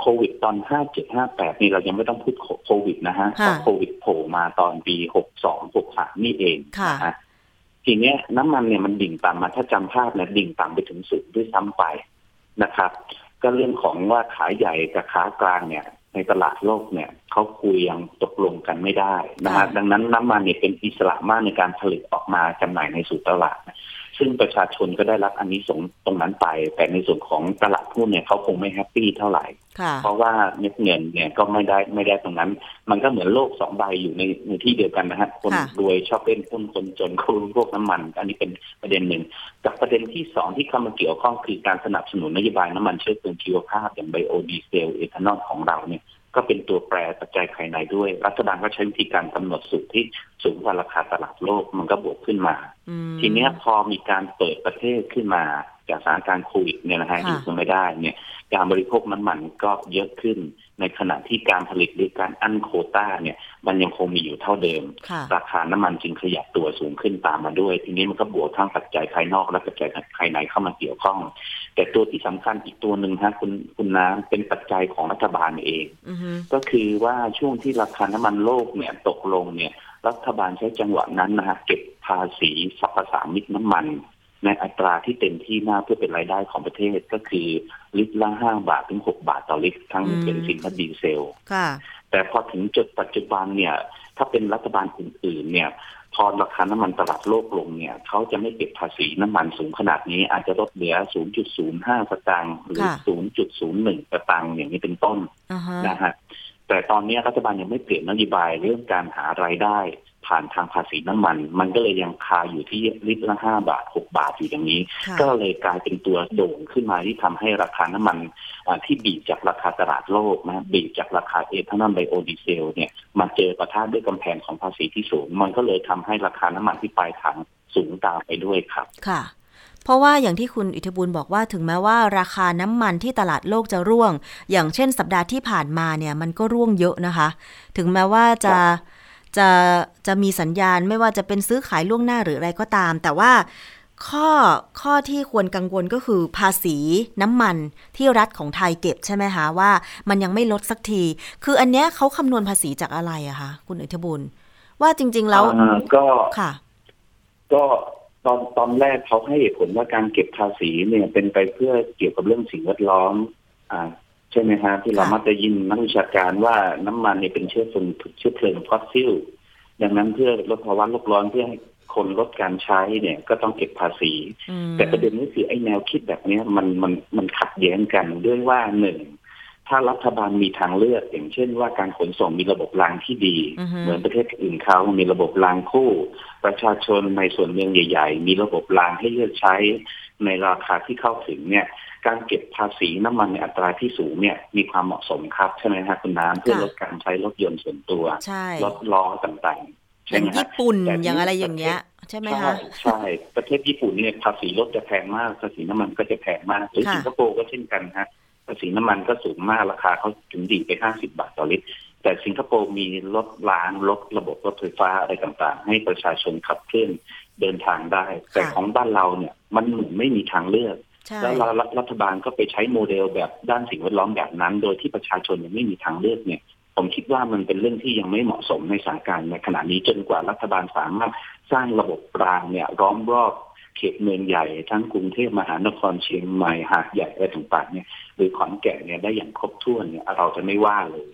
[0.00, 6.58] โควิดตอนห้าเจ็ดห้าแปดนี่เรายังไม่ต้องพูดโควิดนะฮะเพราะโควิดโผล่มาตอนปีหกสองหกสามนี่เอง
[6.92, 7.14] นะฮะ
[7.84, 11.82] ทีเนี้ยน้ำมันเนี่ยมันดิ่งต่ำมาถ้าจำภาพเนี่ยดิ่งต่ำไปถึงสุดด้วยซ้ำไป
[12.62, 12.90] นะครับ
[13.42, 23.58] ก็เรื่องของว่าขาใหญ่กับขากลางเนี่ย ในตลาดโลกเนี่ยเขาคุยยังตกลงกันไม่ได้นะฮะดังนั้นน้ำมันเนี่ยเป็นอิสระมากในการผลิตออกมาจำหน่ายในสู่ตลาด
[24.18, 29.44] ซึ่งประชาชนก็ได้รับอานิสงส์ตรงนั้นไป แต่ในส่วนของตลาดหุ้นเนี่ยเขาคงไม่ happy เท่าไหร่
[30.02, 32.50] เพราะว่าเงินเงินเนี่ยก็ไม่ได้ไม่ได้ตรงนั้น
[32.90, 38.50] มันก็เหมือนโลกสองใบอยู่ในในที่เดียวกันนะฮะคนรวยชอบเล่นหุ้นคนจนคุณพวกน้ำมัน อันนี้เป็น
[38.82, 39.22] ประเด็นหนึ่ง
[39.64, 46.02] กับประเด็นที่สองที่เข้ามาเกี่ยวข้องคือการสนับสนุนนโยบายน้ำมันเชื้อเพลิงชีวภาพอย่างไบโอดีเซลเอทานอลของเราเนี่ย
[46.34, 50.04] ก็เป็นตัวแปรปัจจัยภายในด้วย รัฐบาลก็ใช้วิธีการกำหนดสูตรที่
[50.42, 52.56] สูงกว่าราคาตลาดโลกมันก็บวกขึ้นมา
[53.20, 55.44] ทีนี้พอมีการเปิดประเทศขึ้นมา
[55.90, 58.16] จากสถานการณ์โควิดเนี่ยนะฮะอยู่ไม่ได้เนี่ย
[58.54, 60.38] การบริโภคน้ำมันก็เยอะขึ้น
[60.80, 64.82] ในขณะที่การผลิตหรือการอั้นโคต้าเนี่ย มันยังคงมีอยู่เท่าเดิม
[65.34, 71.18] ราคาน้ำมันจึงขยับตัวสูงขึ้นตามมาด้วย ทีนี้มันก็บวกทั้งปัจจัยภายนอกและปัจจัยภายในเข้ามาเกี่ยวข้อง
[71.74, 75.86] แต่ตัวที่สำคัญอีกตัวหนึ่งฮะคุณคุณน้ำเป็นปัจจัยของรัฐบาลเอง
[76.52, 79.72] ก็คือว่าช่วงที่ราคาน้ำมันโลกเนี่ยตกลงเนี่ย
[80.08, 83.86] รัฐบาลใช้จังหวะนั้นนะฮะเก็บภาษีสรรพสามิตน้ำมัน
[84.44, 87.48] ในอัตราที่เต็มที่มากเพื่อเป็นรายได้ของประเทศก็คือ
[87.98, 91.22] ลิตรละห้าบาทถึงหกบาทต่อลิตรทั้งเป็นสินและดีเซล
[92.10, 93.74] แต่พอถึงจุดปัจจุบันเนี่ย
[94.16, 95.70] ถ้าเป็นรัฐบาลอื่นๆเนี่ย
[96.14, 100.96] พอราคาน้ำมันตลาดโลกลงเนี่ย เขาจะไม่เก็บภาษีน้ำมันสูงขนาดนี้ อาจจะลดเหลือ
[101.52, 102.82] 0.05 สตางค์หรือ
[103.48, 105.18] 0.01 สตางค์อย่างนี้เป็นต้น
[105.88, 106.12] นะฮะ
[106.68, 109.78] แต่ตอนนี้รัฐบาลยังไม่เปลี่ยนนโยบายเรื่องการหารายได้
[110.28, 114.80] ผ่านทางภาษีน้ำมัน มันก็เลยยังคาอยู่ที่ลิตรละห้าบาทหกบาทอยู่อย่างนี้
[115.20, 118.18] ก็เลยกลายเป็นตัวโด่งขึ้นมาที่ทำให้ราคาน้ำมัน
[118.84, 127.36] ที่บีบจากราคาตลาดโลกนะบีบจากราคาเอทานอลไบโอดีเซลเนี่ยมาเจอประทะด้วยกำแพงของภาษีที่สูง มันก็เลยทำให้ราคาน้ำมันที่ปลายทาง
[127.74, 129.22] สูงตามไปด้วยครับค่ะ
[129.84, 134.12] เพราะว่าอย่างที่คุณอิทธิบุญบอกว่าถึงแม้ว่าราคาน้ำมันที่ตลาดโลกจะร่วง
[134.50, 137.28] อย่างเช่นสัปดาห์ที่ผ่านมาเนี่ยมันก็ร่วงเยอะนะคะ
[137.76, 138.56] ถึงแม้ว่าจะ
[139.36, 139.48] จะ
[140.06, 143.32] จะมีสัญญาณไม่ว่าจะเป็นซื้อขายล่วงหน้าหรืออะไรก็ตาม แต่ว่า
[144.08, 144.28] ข้อ
[144.80, 146.76] ข้อที่ควรกังวลก็คือภาษี
[147.22, 147.56] น้ำมัน
[147.96, 149.70] ที่รัฐของไทยเก็บใช่ไหมคะว่า
[150.08, 151.02] มันยังไม่ลดสักที
[151.44, 154.20] คืออันเนี้ยเขาคำนวณภาษีจากอะไรอะคะคุณอิทธิบุญ
[154.82, 155.44] ว่าจริง ๆ แล้ว
[155.94, 156.04] ก็
[156.38, 156.50] ค่ะ
[157.52, 157.64] ก็
[158.24, 163.14] ตอนตอนแรกเขาให้เหตุผลว่าการเก็บภาษีเนี่ยเป็นไปเพื่อเกี่ยวกับเรื่องสิ่งแวดล้อม
[163.72, 163.88] อ่า
[164.32, 167.86] ใช่ไหมฮะที่เรามักจะยินนักวิชาการว่าน้ำมันเนี่ยเป็นเชื้อเพลิง
[168.18, 169.12] เชื้อเพลิงฟอสซิล
[169.82, 171.56] ดังนั้นเพื่อลดภาวะโลกร้อนเพื่อให้
[171.94, 174.12] คนลดการใช้เนี่ยก็ต้องเก็บภาษี
[174.76, 178.98] แต่ประเด็นนี้คือไอ้แนวคิดแบบนี้มันมันมันขัดแย้งกันด้วยว่าหนึ่ง
[179.68, 183.38] ถ้ารัฐบาลมีทางเลือก อย่างเช่นว่าการขนส่งมีระบบรางที่ดี
[183.80, 185.90] เหมือนประเทศอื่นเขามีระบบรางคู่
[186.44, 189.56] ประชาชนในส่วนเมืองใหญ่ ๆ มีระบบรางให้เลือกใช้
[190.24, 191.66] ในราคาที่เข้าถึงเนี่ย
[192.06, 198.04] การเก็บภาษีน้ำมันในอัตราที่สูงเนี่ยมีความเหมาะสมครับใช่ไหมฮะคุณน้ำเพื่อลดการใช้รถยนต์ส่วนตัว
[198.64, 201.78] ลดล้อต่างๆใช่ไหมญี่ปุ่นอย่างอะไรอย่างเงี้ย
[202.10, 202.98] ใช่ไหมคะใช่
[203.36, 208.08] ประเทศญี่ปุ่นเนี่ยภาษีรถจะแพงมากภาษีน้ำมันก็จะแพงมากหรือสิงคโปร์ก็เช่นกันฮะ
[208.46, 211.66] ภาษีน้ำมันก็สูงมากราคาเขาถึงดีไปห้าสิบาทต่อลิตร
[212.02, 216.90] แต่สิงคโปร์มีรถล้างรถระบบรถไฟฟ้าอะไรต่างๆ ให้ประชาชนขับเคลื่อน
[217.40, 220.76] เดินทางได้ แต่ของบ้านเราเนี่ยมันเหมือนไม่มีทางเลือก
[221.22, 221.34] แล้ว
[221.78, 226.42] รัฐบาลก็ไปใช้โมเดลแบบด้านสิ่งแวดล้อมแบบนั้น โดยที่ประชาชนยังไม่มีทางเลือกเนี่ย
[226.76, 231.12] ผมคิดว่ามันเป็นเรื่องที่ยังไม่เหมาะสมในสถานการณ์ในขณะนี้จนกว่ารัฐบาลสามารถ
[231.52, 233.32] สร้างระบบรางเนี่ยร้อมรอบ
[233.76, 241.08] เขตเมืองใหญ่ ทั้งกรุงเทพมหานครเชียงใหม่หาดใหญ่อะไรต่างๆเนี่ยหรือขอนแก่นเนี่ยได้อย่างครบถ้วนเนี่ยเราจะไม่ว่าเลย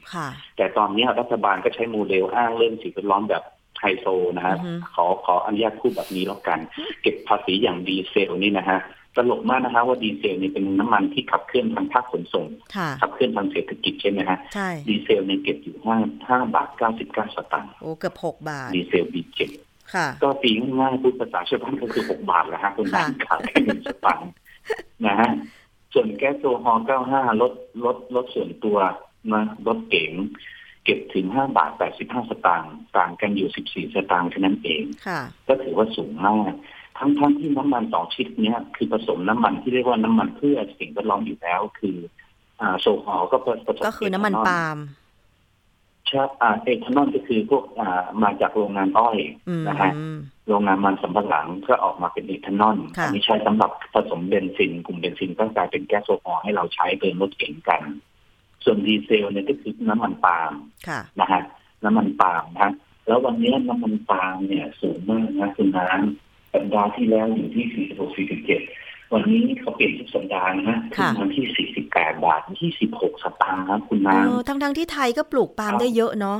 [0.57, 3.42] แต่ตอนนี้รัฐบาลก็ใช้โมเดลอ้างเรื่องสิ่งแวดล้อมแบบ
[3.80, 4.57] ไฮโซนะฮะ
[4.94, 6.59] ขอขออนุญาตพูดแบบนี้แล้วกัน
[7.02, 8.80] เก็บภาษีอย่างดีเซลนี่นะฮะ
[9.16, 12.46] ตลกมากนะคะว่าดีเซลนี่เป็นน้ำมันที่ขับเคลื่อนทางภาคขนส่ง
[13.00, 15.96] ขับเคลื่อนทางเศรษฐกิจใช่ไหมฮะใช่ดีเซลเนี่ยเก็บอยู่ห้า
[16.29, 19.50] ห้าบาทเก้าสิบเก้าสตางค์โอ้เกือบหกบาท ดีเซลบีเจ็ด
[20.22, 20.50] ก็ตี
[20.81, 24.31] ง่ายๆพูดภาษาชาวบ้านก็คือหกบาทแหละฮะคุณน้ำขาดแค่หนึ่งสตางค์
[25.07, 25.31] นะฮะ
[25.92, 27.53] ส่วนแก๊สโซฮอล์เก้าห้ารถ
[27.85, 28.79] รถรถส่วนตัว
[29.33, 30.12] นะรถเก๋ง
[30.85, 34.85] เก็บถึงห้าบาทแปดสิบห้าสตางค์ต่างกันอยู่สิบสี่สตางค์แค่นั้นเอง
[35.46, 36.53] ก็ถือว่าสูงมาก
[36.98, 41.96] ทั้งทั้งที่น้ำมันสองชนิดนี้คือผสมน้ำมันที่เรียกว่าน้ำมันเพื่อสิ่งแวดล้อมอยู่แล้ว คือ
[42.61, 44.78] อ่าโซฮอลก็ผสมก็คือน้ำมันปาล์ม
[46.09, 49.18] ใช่อ่าเอทานอลก็คือพวกอ่ามาจากโรงงานอ้อย
[49.68, 49.92] นะฮะ
[50.48, 57.83] โรงงานมันสำปะหลังก็ออกมาเป็นเอทานอลอันนี้ใช้สำหรับผสมเบนซิน กลุ่มเบนซินก็กลายเป็นแก๊สโซฮอลให้เราใช้เป็นรถเก๋งกัน
[58.64, 60.52] ส่วนดีเซลเนี่ยก็คือน้ำมันปาล์ม
[61.20, 61.42] นะฮะ
[61.85, 62.72] น้ำมันปาล์มนะ
[63.07, 66.23] แล้ววันนี้น้ำมันปาล์มเนี่ยสูงมากนะคุณน้ำ
[66.54, 67.86] สัปดาห์ที่แล้วอยู่ที่
[68.16, 76.38] 46 47 วันนี้เขาเปลี่ยนทุกสัปดาห์นะฮะขึ้นมาที่ 48 บาทที่ 16 สตางค์ครับคุณนางทั้งทั้งที่ไทยก็ปลูกปาล์มได้เยอะเนาะ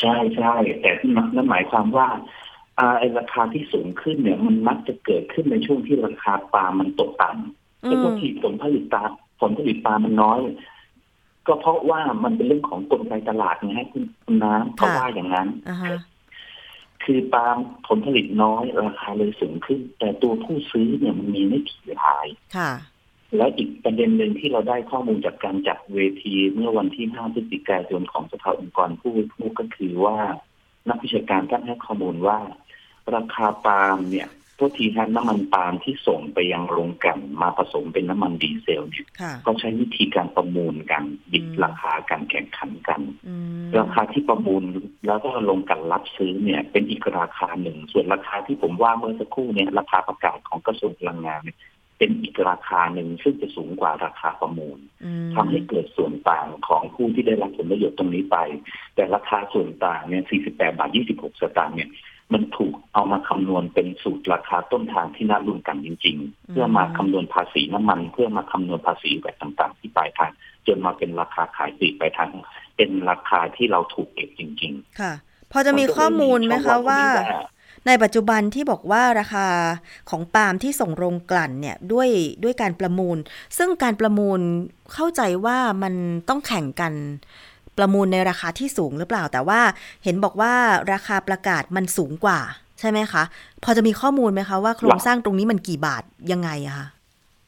[0.00, 0.90] ใช่ใช่แต่
[1.34, 2.08] นั่นหมายความว่า
[2.98, 9.02] ไอ้ราคาที่สูงขึ้นเนี่ย มันมักจะเกิดขึ้นในช่วงที่ราคาปาล์มมันตกต่ำแต่พวกที่ผลผลิตตา
[9.40, 10.40] ผลผลิตปาล์มมันน้อย
[11.46, 13.98] ก็เพราะว่ามันเป็นเรื่องของกลไกตลาดไงให้คุ
[14.34, 15.48] ณน้ำเพราะว่าอย่างนั้น
[17.04, 22.72] คือปาล์มผลผลิตน้อยราคาเลยสูงขึ้น แต่ตัวผู้ซื้อเนี่ยมันมีไม่กี่รายค่ะ
[23.36, 30.18] แล้วอีกประเด็นหนึ่งที่เราได้ข้อมูลจากการจัดเวทีเมื่อวันที่ 5 พฤศจิกายนของสภาองค์กรผู้บริโภคก็คือว่า
[30.88, 32.38] นักวิชาการท่านให้ข้อมูลว่า
[33.14, 34.28] ราคาปาล์มเนี่ย
[34.60, 39.06] ทุกทีฮะน้ำมันปาล์มที่ส่งไปยังโรงกันมาผสมเป็นน้ำมันดีเซลเนี่ย
[39.46, 43.00] ก็ใช้วิธีการประมูลกันบิดราคาการแข่งขันกัน
[43.78, 44.62] ราคาที่ประมูล
[45.06, 51.58] แล้วก็ลงกันรับซื้อเนี่ย เป็นอีกราคาหนึ่ง ส่วนราคาที่ผมว่าเมื่อสักครู่เนี่ยราคาประกาศของกระทรวงพลังงานเนี่ย
[51.98, 54.78] เป็นอีกราคาหนึ่งซึ่งจะสูงกว่าราคาประมูล
[55.34, 58.36] ทำให้เกิดส่วนต่างของผู้ที่ได้รับผลประโยชน์ตรงนี้ไป
[58.94, 61.90] แต่ราคาส่วนต่างเนี่ย 48 บาท 26 สตางค์เนี่ย
[62.32, 70.30] มันถูกเอามาคำนวณเป็นสูตรราคาต้นทางที่น่ารุนกันจริง ๆ เพื่อมาคำนวณภาษีน้ำมัน เพื่อมาคำนวณภาษีแบบต่างๆ ที่ปลายทาง
[70.66, 72.30] จนมาเป็นราคาขายปลีกปลายทาง
[72.76, 75.12] เป็นราคาที่เราถูกเก็บจริง ๆ ค่ะ
[75.52, 77.02] พอจะมีข้อมูลไหมคะว่า
[77.86, 79.46] ในปัจจุบันที่บอกว่าราคา
[80.10, 82.08] ของปาล์มที่ส่งโรงกลั่นเนี่ยด้วย
[82.44, 83.16] ด้วยการประมูล
[83.58, 84.40] ซึ่งการประมูล
[84.94, 85.94] เข้าใจว่ามัน
[86.28, 86.92] ต้องแข่งกัน
[87.80, 89.60] ประมูลในราคาที่สูงหรือเปล่า แต่ว่า
[90.04, 90.52] เห็นบอกว่า
[90.92, 92.40] ราคาประกาศมันสูงกว่า
[92.80, 93.22] ใช่ไหมคะ
[93.64, 96.86] พอจะมีข้อมูลไหมคะว่าโครงสร้างตรงนี้มันกี่บาทยังไงอะคะ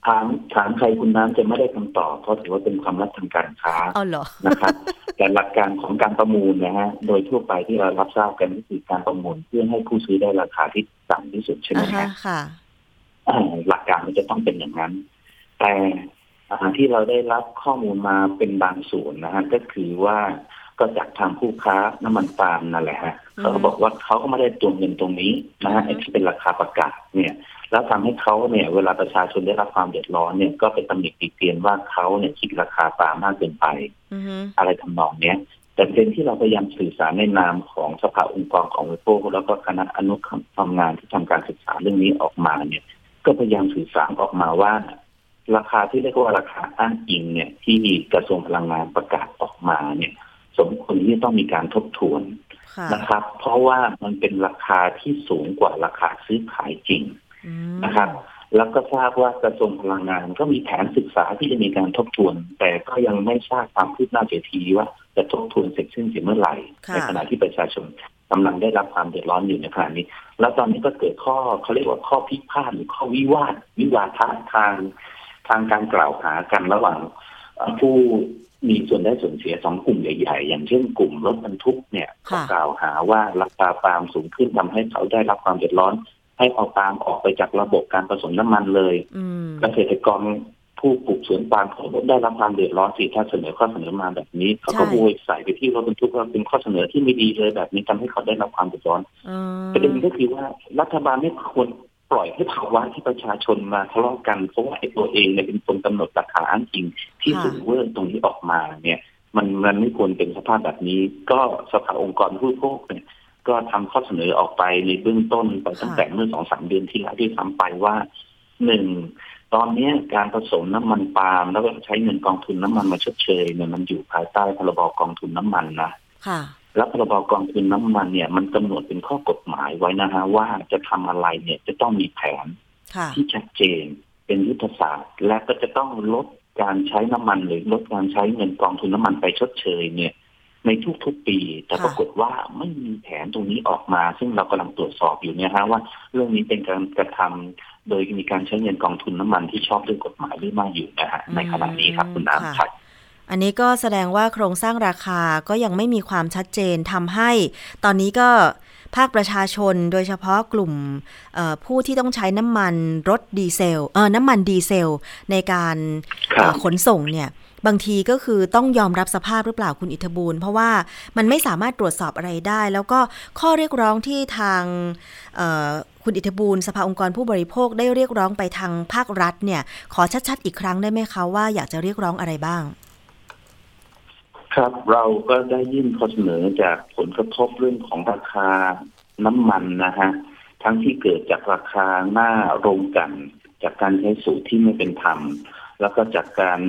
[0.06, 4.74] ถามถามใครคุณน้ำจะไม่ได้คำตอบเพราะถือว่าเป็นความลับทางการค้าเอาเหรอนะครับ
[5.16, 12.38] แต่หลักการของการประมูลนะฮะโดยทั่วไปที่เรารับทราบกันก็คือการประมูลเพื่อให้ผู้ซื้อได้ราคาที่ต่ำที่สุดใช่ไหมคะ
[13.68, 14.92] หลักการมันจะต้องเป็นอย่างนั้น
[15.60, 15.72] แต่
[16.76, 20.18] ที่เราได้รับข้อมูลมาเป็นบางส่วนนะฮะก็คือว่า
[20.78, 25.32] ก็จากทางผู้ค้าน้ำมันปาล์มนั่นแหละฮะเขาบอกว่าเขาก็ไม่ได้ตัวเงินตรงนี้
[25.64, 27.34] นะฮะที่เป็นราคาประกาศเนี่ย
[27.70, 33.66] แล้วทำให้เขาเนี่ย เวลาประชาชนได้รับความเดือดร้อนเนี่ยก็ไปตำหนิติเตียนว่าเขาเนี่ยคิดราคาปาล์มมากเกินไป
[34.58, 35.36] อะไรทำนองเนี้ย
[35.74, 40.14] แต่เป็นที่เราพยายามสื่อสารในนามของสภาองค์กรของวิโป้แล้วก็คณะอนุ
[40.58, 42.84] ทำงานที่ทำการศึกษาเรื่องนี้ออกมาเนี่ย
[43.24, 44.72] ก็พยายามสื่อสารออกมาว่า
[45.56, 47.78] ราคาที่เรียกว่าราคาอ้างอิงเนี่ย ที่
[48.12, 50.12] กระทรวงพลังงานประกาศออกมาเนี่ย
[50.58, 52.22] สมควรที่ต้องมีการทบทวน
[52.94, 57.02] นะครับ เพราะว่ามันเป็นราคาที่สูงกว่าราคาซื้อขายจริง
[57.84, 58.08] นะครับ
[58.56, 66.54] แล้วก็ทราบว่ากระทรวงพลังงานก็มีแผนศึกษาที่จะมีการทบทวน แต่ก็ยังไม่ทราบความคืบหน้าเสียทีว่าจะทบทวนเสร็จสิ้นเมื่อไหร่
[66.92, 67.86] ในขณะที่ประชาชน
[68.30, 70.06] กำลังได้รับความเดือดร้อนอยู่ในขณะนี้
[70.40, 74.72] แล้วตอนนี้ก็เกิดข้อเขาเรียกว่าข้อพิพาทหรือข้อวิวาทวิวาทะทาง
[75.52, 76.98] ทางการกล่าวหากันระหว่าง
[77.80, 77.94] ผู้
[78.68, 85.94] มีส่วนได้ส่วนเสียสองกลุ่มใหญ่ๆ อย่างเช่นกลุ่มรถบรรทุกเนี่ยเขากล่าวหาว่าราคาปาล์มสูงขึ้นทำให้เขาได้รับความเดือดร้อน
[86.38, 88.96] ให้เอาปาล์มออกไปจากระบบการผสมน้ำมันเลย
[89.60, 90.20] เกษตรกร
[90.80, 99.00] ผู้ปลูกสวนปาล์มเขาได้รับความเดือดร้อนสิถ้าเสนอข้อเสนอมาแบบนี้ เขาก็โวยใส่ไปที่รถบรรทุกว่าเป็นข้อเสนอที่ไม่ดีเลยแบบนี้ทำให้เขาได้รับความเดือดร้อน
[99.72, 100.44] ประเด็นก็คือว่า
[100.80, 101.68] รัฐบาลไม่ควร
[102.12, 106.86] ปล่อยให้ภาวะที่ประชาชนมาทะเลาะกันเพราะว่าไอ้ตัวเองเนี่ยเป็นคนกำหนดราคาอ้างอิง
[107.22, 109.00] ที่สูงเวอร์ตรงนี้ออกมาเนี่ย
[109.36, 111.40] มันมันไม่ควรเป็นสภาพแบบนี้ ก็
[111.72, 113.04] สภาองค์กรผู้โภคเนี่ย
[113.48, 117.94] ก็ทำข้อเสนอออกไปในเบื้องต้นไปตั้งแต่เมื่อสองสามเดือนที่แล้วที่ทำไปว่า
[118.66, 118.84] หนึ่ง
[119.54, 125.92] ตอนนี้การผสมน้ำมันปาล์มแล้วก็ใช้เงินกองทุนน้ำมันมาชดเชยเนี่ยมันอยู่ภายใต้พรบกองทุนน้ำมันนะ
[126.26, 126.40] ค่ะ
[126.76, 132.46] แล้วพรบกองทุนน้ำมันเนี่ย มันกำหนดเป็นข้อกฎหมายไว้นะฮะว่าจะทำอะไรเนี่ยจะต้องมีแผน
[133.14, 133.84] ที่ชัดเจน
[134.26, 136.26] เป็นยุทธศาสตร์ และก็จะต้องลด
[136.62, 140.12] การใช้น้ำมันหรือลดการใช้เงินกองทุนน้ำมันไปชดเชยเนี่ย
[140.66, 140.70] ใน
[141.04, 145.80] ทุกๆปี แต่ปรากฏว่าไม่มีแผนตรงนี้ออกมา ซึ่งเรากำลังตรวจสอบอยู่เนี่ยฮะว่า
[146.12, 152.68] เรื่องนี้เป็นการกระทำโดยมีการใช้เงินกองทุนน้ำมันที่ชอบด้วยกฎหมายหรือไม่อยู่นะฮะในขณะนี้ครับคุณน้ำชัด
[153.30, 157.30] อันนี้ก็แสดงว่าโครงสร้างราคาก็ยังไม่มีความชัดเจนทำให้
[157.84, 158.28] ตอนนี้ก็
[158.96, 160.72] ภาคประชาชนโดยเฉพาะกลุ่ม
[161.64, 162.74] ผู้ที่ต้องใช้น้ำมัน
[163.10, 164.88] รถดีเซลเออน้ำมันดีเซล
[165.30, 165.76] ในการ
[166.62, 167.30] ขนส่งเนี่ย
[167.66, 170.70] บางทีก็คือต้องยอมรับสภาพหรือเปล่าคุณอิทบูลเพราะว่า
[171.16, 172.98] มันไม่สามารถตรวจสอบอะไรได้ แล้วก็
[173.40, 174.62] ข้อเรียกร้องที่ทาง
[176.04, 179.62] คุณอิทบูลสภาองค์กรผู้บริโภคได้เรียกร้องไปทางภาครัฐเนี่ย
[179.94, 182.62] ขอชัดๆ อีกครั้งได้ไหมคะว่าอยากจะเรียกร้องอะไรบ้าง
[184.54, 188.48] ครับเราก็ได้ยื่นข้อเสนอจากผลกระทบเรื่องของราคา
[189.24, 190.10] น้ำมันนะฮะ
[190.62, 193.10] ทั้งที่เกิดจากราคาหน้าโรงกัน
[193.62, 195.18] จากการใช้สูตรที่ไม่เป็นธรรม
[195.80, 196.60] แล้วก็จากการ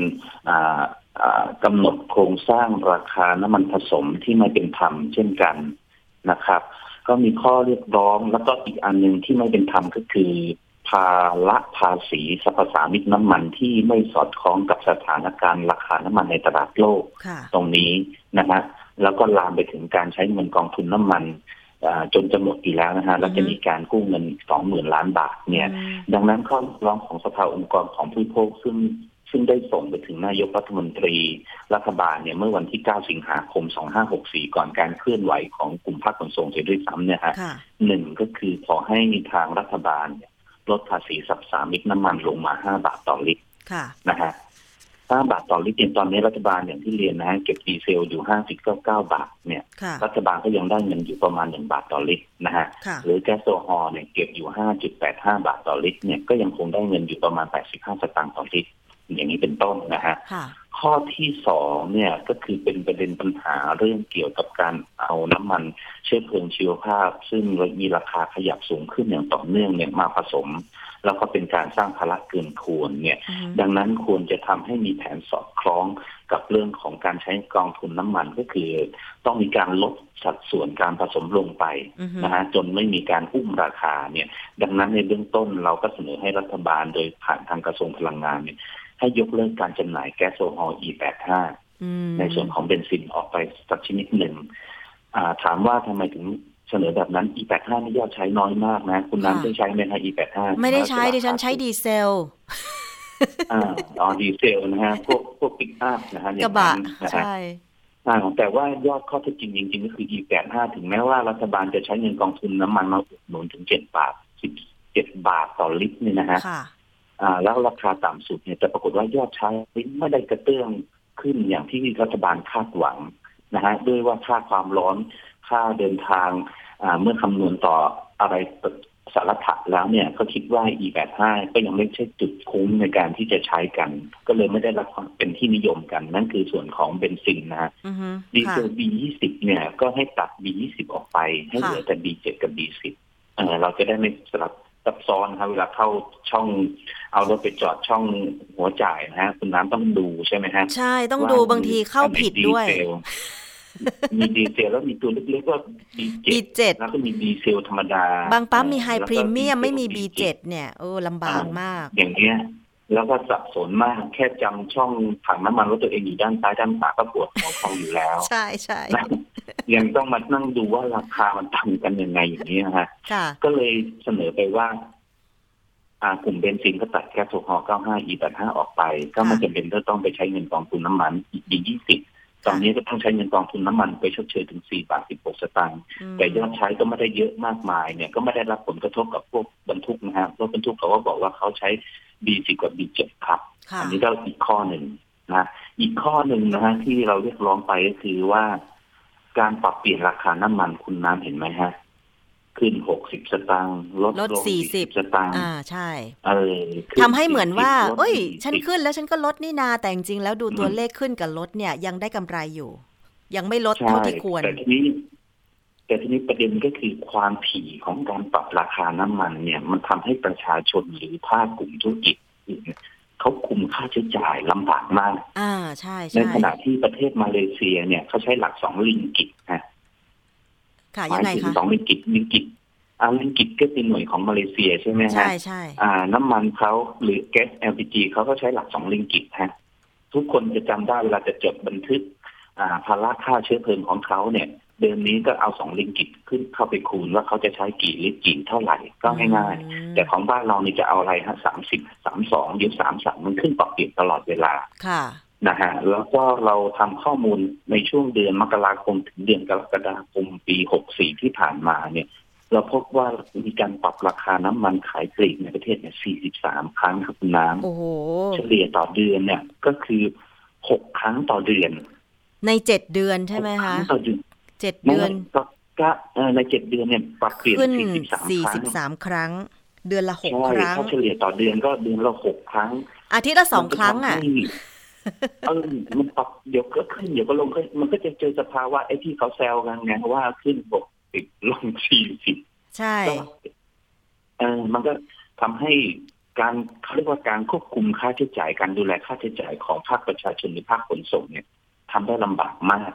[1.64, 5.56] กำหนดโครงสร้างราคาน้ำมันผสมที่ไม่เป็นธรรมเช่นกัน
[6.32, 6.62] นะครับ
[7.08, 10.32] ก็มีข้อเรียกร้องแล้วก็อีกอันหนึ่งที่ไม่เป็นธรรมก็คือ
[10.90, 11.08] ภา
[11.50, 17.04] ละภาษีสรรพสามิตน้ำมันที่ไม่สอดคล้องกับสถานการณ์ราคาน้ำมันในตลาดโลก
[17.54, 17.92] ตรงนี้
[18.38, 18.62] นะฮะ
[19.04, 21.24] แล้วก็ลามไปถึงการใช้เงินกองทุนน้ำมัน
[22.14, 25.70] จนจะหมดอีกแล้วนะฮะแล้วจะมีการกู้เงินสองหมื่นล้านบาทเนี่ย
[26.14, 28.78] ดังนั้นข้อร้องของสภาองค์กรของผู้โภคซึ่ง
[29.32, 31.16] ซึ่งได้ส่งไปถึงนายกรัฐมนตรี
[31.74, 33.64] รัฐบาลเนี่ยเมื่อวันที่ 9 สิงหาคม
[34.10, 37.34] 2564 ก่อนการเคลื่อนไหวของกลุ่มภาคขนส่งเสียด้วยซ้ำเนี่ยฮะ
[37.86, 39.00] หนึ่งก็คือขอให้
[39.34, 40.32] ทางรัฐบาลเนี่ย
[40.72, 43.44] ลดภาษีสับสามิกน้ำมันลงมาห้าบาทต่อลิตร
[44.10, 44.32] นะฮะ
[45.12, 49.64] ห้าบาทต่อลิตรตอนนี้รัฐบาลอย่างที่เรียนนะฮะเก็บดีเซลอยู่ห้าสิบเก้าเก้าบาทเนี่ย
[50.04, 52.66] รัฐบาลก็ยังได้เงินอยู่ประมาณหนึ่งบาทต่อลิตรนะฮะ
[53.04, 58.70] หรือแก๊สโซฮอล์เนี่ยเก็บอยู่ห้าจุดแปดห้าบาทต่อลิตรเนี่ยก็ยังคงได้เงินอยู่ประมาณแปดสิบห้าสตางค์ต่อลิตร
[59.14, 60.16] อย่างนี้เป็นต้นนะฮะ
[60.84, 65.64] ข้อที่สองเนี่ยก็คือเป็นประเด็นปัญหาเรื่องเกี่ยวกับการเอาน้ำมัน
[66.06, 67.44] เชื้อเพลิงชีวภาพ ซึ่ง
[67.80, 70.48] มีราคาขยับสูงขึ้นอย่างต่อเนื่องเนี่ยมาผสม
[71.06, 73.18] แล้วก็เป็นการสร้างภาระเกินควรเนี่ย
[73.60, 75.86] ดังนั้นควรจะทำให้มีแผนสอดคล้อง
[76.32, 78.72] กับเรื่องของการใช้กองทุนน้ำมันก็คือ
[79.26, 79.94] ต้องมีการลด
[80.24, 81.66] สัดส่วนการผสมลงไป
[82.24, 84.28] นะฮะจนไม่มีการอุ้มราคาเนี่ย
[84.62, 88.58] ดังนั้นในเบื้องต้นเราก็เสนอให้รัฐบาลโดยผ่านทางกระทรวงพลังงานเนี่ย
[89.04, 91.30] ให้ยกเลิกการจำหน่ายแก๊สโซฮอล์ E85
[92.20, 93.36] ในส่วนของเบนซินออกไป
[93.70, 94.34] สักชนิดหนึ่ง
[95.44, 96.26] ถามว่าทำไมถึง
[96.70, 102.10] เสนอแบบนั้น E85 นี่ยอดใช้น้อยมากนะ คุณน้ำได้ใช้ไหมคะ E85 ไม่ได้ใช้ดิฉันใช้ดีเซล
[103.52, 106.72] อ่าอ๋อดีเซลนะฮะ พวกพวกปิกอัพนะฮะกระบะ
[107.12, 107.36] ใช่
[108.38, 114.52] แต่ว่ายอดข้อเท็จจริงจริง ๆ ก็คือ E85 ถึงแม้ว่ารัฐบาลจะใช้เงินกองทุนน้ำมันมาอุดหนุนถึงเจ็ดบาทสิบ
[114.94, 116.40] เจ็ดบาทต่อลิตรนี่นะฮะ
[117.44, 119.50] แล้วราคาต่ำสุดเนี่ยจะปรากฏว่ายอดใช้
[120.00, 120.70] ไม่ได้กระเตื้อง
[121.22, 122.98] ขึ้นอย่างที่รัฐบาลคาดหวัง
[123.56, 124.98] นะฮะด้วยว่าค่าความร้อน
[125.48, 126.30] ค่าเดินทาง
[127.02, 127.76] เมื่อคำนวณต่อ
[128.22, 128.36] อะไร
[129.14, 131.22] สารถัแล้วเนี่ยก็คิดว่า E85
[131.54, 133.90] ก็ยังไม่ใช่จุดคุ้มในการที่จะใช้กัน
[134.28, 137.72] ก็เลยไม่ได้รับความเป็นที่นิยมกัน นั่นคือส่วนของเบนซินนะฮะ
[138.34, 142.94] ดีเซล B20 เนี่ยก็ให้ตัด B20 ออกไป ให้เหลือแต่ B7 กับ B10
[143.62, 144.54] เราจะได้ไม่สลับ
[144.86, 145.88] ซับซ้อนครับเวลาเข้า
[146.30, 146.48] ช่อง
[147.14, 148.04] เอารถไปจอดช่อง
[148.58, 152.66] หัวจ่ายนะฮะคุณน้ำต้องดูใช่ไหมฮะใช่ต้องดูบางทีเข้าผิดด้วย
[154.18, 155.56] มีดีเซลแล้วมีตัวเล็กๆก็
[156.30, 162.36] บีเจ็ดแล้วก็มีดีเซลธรรมดา บางปั๊มมี Hi Premiumไม่มีบีเจ็ดเนี่ยโอ้ลำบากมาก อย่างเงี้ย
[162.94, 164.92] แล้วก็สับสนมากแค่จำช่อง
[165.26, 168.82] ถังน้ำมันรถตัวเองอยู่ด้านซ้ายด้านขวาก็ปวดหัวคองอยู่แล้ว ใช่ใช่
[169.76, 172.88] ยังต้องมานั่งดูว่าราคามันต่างกันยังไงอย่างนี้นะฮะ
[173.44, 173.72] ก็เลย
[174.04, 174.68] เสนอไปว่า
[176.02, 178.82] อ่ากลุ่มเบนซินก็ตัดแก๊สโซฮอล์95 E85 ออกไป
[179.16, 181.44] ก็ไม่จำเป็นต้องไปใช้เงินกองทุนน้ำมันอีก
[181.90, 182.13] 20
[182.46, 185.80] ตอนนี้ก็ต้องใช้เงินกองทุนน้ำมันไปชดเชยถึง4บาท16สตางค์
[186.18, 191.70] แต่ยอดใช้ก็ไม่ได้เยอะมากมายเนี่ยก็ไม่ได้รับผลกระทบกับพวกบรรทุกนะฮะรถบรรทุกเขาก็บอกว่าเขาใช้
[192.26, 193.40] B10 กับ B7 ครับ
[193.82, 194.84] อันนี้ก็อีกข้อหนึ่ง
[195.34, 195.46] นะ
[195.80, 198.44] อีกข้อหนึ่งนะฮะที่เราเรียกร้องไปก็คือว่า
[199.40, 201.72] การปรับเปลี่ยนราคาน้ำมันคุณน้ำเห็นไหมฮะ
[202.60, 205.90] ขึ้นหกสิบสตางค์ลดลงสี่สิบสตางค์อ่าใช่
[206.28, 206.62] เออ
[207.02, 212.72] ทำให้เหมือนว่า เอ้ย ฉันขึ้นแล้วฉันก็ลดนี่นาแต่จริงๆแล้วดูตัวเลขขึ้นกับลดเนี่ยยังได้กำไรอยู่
[213.36, 214.84] ยังไม่ลดเท่าที่ควรแต่ทีนี้
[215.88, 222.18] แต่ทีนี้ประเด็นก็คือความถี่ของการปรับราคาน้ำมันเนี่ย มันทำให้ประชาชนหรือภาคกลุ่มธุรกิจ
[223.20, 229.62] เขาคุมค่าใช้จ่ายลำบากมาก อ่าใช่ใในขณะที่ประเทศมาเลเซียเนี่ยเขาใช้หลักสองลิงกิตนะ
[230.98, 232.46] ค่ะยังไงคะสองลิงกิตลิงกิต
[233.02, 239.52] อาลิงกิตก็เป็นหน่วยของมาเลเซียใช่ไหมฮะใช่ใช่อ่าน้ำมันเขาหรือแก๊ส LPG เขาก็ใช้หลักสองลิงกิตฮะ
[240.14, 242.02] ทุกคนจะจำได้เวลาจะจดบันทึก
[242.60, 244.48] อ่าภาระค่าเชื้อเพลิงของเขาเนี่ย
[244.82, 254.54] เดิมนี้ก็เอาสองลิงกิตขึ้นเข้าไปคูณว่าเขาจะใช้กี่ลิตรกี่เท่าไหร่ก็ง่ายๆแต่ของบ้านเรานี่จะเอาอะไรฮะสามสิบสามสองเดี๋ยวสามสามมันขึ้นปรับเปลี่ยนตลอดเวลา
[254.86, 255.04] ค่ะ
[255.48, 257.40] นะฮะแล้วก็เราทำข้อมูล
[257.72, 262.08] ในช่วงเดือนมกราคมถึงเดือนกรกฎาคมปีหกสี่ที่ผ่านมาเนี่ย
[262.52, 263.08] เราพบว่า
[263.46, 270.04] มีการปรับราคาน้ำมันขายปลีกในประเทศเนี่ยสี่สิบสามครั้งครับคุณน้ำเฉลี่ยต่อเดือนเนี่ยก็คือ
[270.70, 271.72] หกครั้งต่อเดือน
[272.48, 274.20] ในเจ็ดเดือนใช่ไหมคะต่อเดือน
[274.62, 275.10] เจ็ดเดือน
[275.80, 275.90] ก็
[276.36, 277.58] ในเจ็ดเดือนเนี่ยปรับเปลี่ยน
[278.30, 279.32] สี่สิบสามครั้ง
[279.88, 282.72] เดือนละหกครั้งเฉลี่ยต่อเดือนก็เดือนละหกครั้ง
[283.14, 284.18] อาทิตย์ละสองครั้งอะ
[285.48, 292.38] เออมันปรับเดี๋ยวก็ขึ้นเดี๋ยวก็ลงก็มันก็จะเจอสภาวะไอ้ที่เขาแซวกันไงว่าขึ้นหกสิบลงสี่สิบ
[292.78, 292.98] ใช่
[294.40, 294.94] เออมันก็
[295.42, 295.72] ทำให้
[296.40, 301.46] การเขาเรียกว่าการควบคุมค่าใช้จ่ายการดูแลค่าใช้จ่ายของภาคประชาชนหรือภาคขนส่งเนี่ย
[301.92, 302.92] ทำได้ลำบากมาก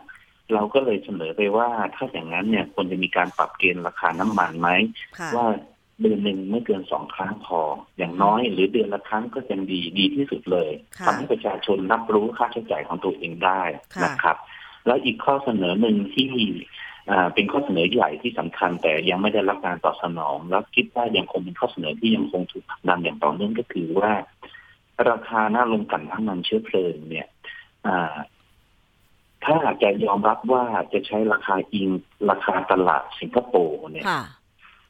[0.55, 4.71] เราก็เลยเสนอไปว่าถ้าอย่างนั้นเนี่ยควรจะมีการปรับเกณฑ์ราคาน้ำมันไหม
[5.37, 5.47] ว่า
[6.01, 7.61] เดือนหนึ่งไม่เกินสองครั้งพอ
[7.99, 10.71] อย่างน้อยหรือเดือนละครั้งก็ยังดีดีที่สุดเลย
[11.07, 13.63] ทำให้ประชาชนรับรู้ค่าใช้จ่ายของตัวเองได้
[14.05, 14.37] นะครับ
[14.87, 16.31] แล้วอีกข้อเสนอหนึ่งที่
[17.35, 24.13] เป็นข้อเสนอใหญ่ที่สำคัญ แต่ยังไม่ได้รับการตอบสนอง แล้วคิดว่ายังคงเป็นข้อเสนอที่ยังคงถูกผลักดันอย่างต่อเนื่องก็คือว่า
[25.11, 27.29] ราคาหน้าลงกันน้ำมันเชื้อเพลิงเนี่ย
[29.45, 31.89] ถ้าจะยอมรับว่าจะใช้ราคาอิง
[32.31, 34.07] ราคาตลาดสิงคโปร์เนี่ย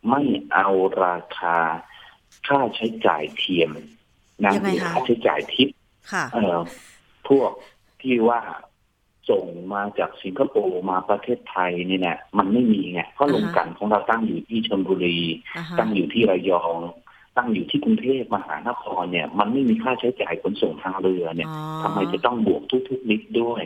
[0.08, 0.22] ไม่
[0.54, 0.68] เอา
[1.04, 1.56] ราคา
[2.46, 3.70] ค่าใช้จ่ายเทียม
[4.44, 5.68] นะหรือค่าใช้จ่ายทิป
[6.32, 6.58] เอ่อ
[7.28, 7.50] พวก
[8.02, 8.40] ที่ว่า
[9.30, 15.18] ส่งมาจากสิงคโปร์มาประเทศไทยนี่เนี่ยมันไม่มีไงเพราะลงกันของเราตั้งอยู่ที่ชลบุรี
[15.78, 16.78] ตั้งอยู่ที่ระยอง
[17.36, 21.48] ตั้งอยู่ที่กรุงเทพมหานครเนี่ย มันไม่มีค่าใช้จ่ายขนส่งทางเรือเนี่ย
[21.82, 23.62] ทำไมจะต้องบวกทุกๆนิดด้วย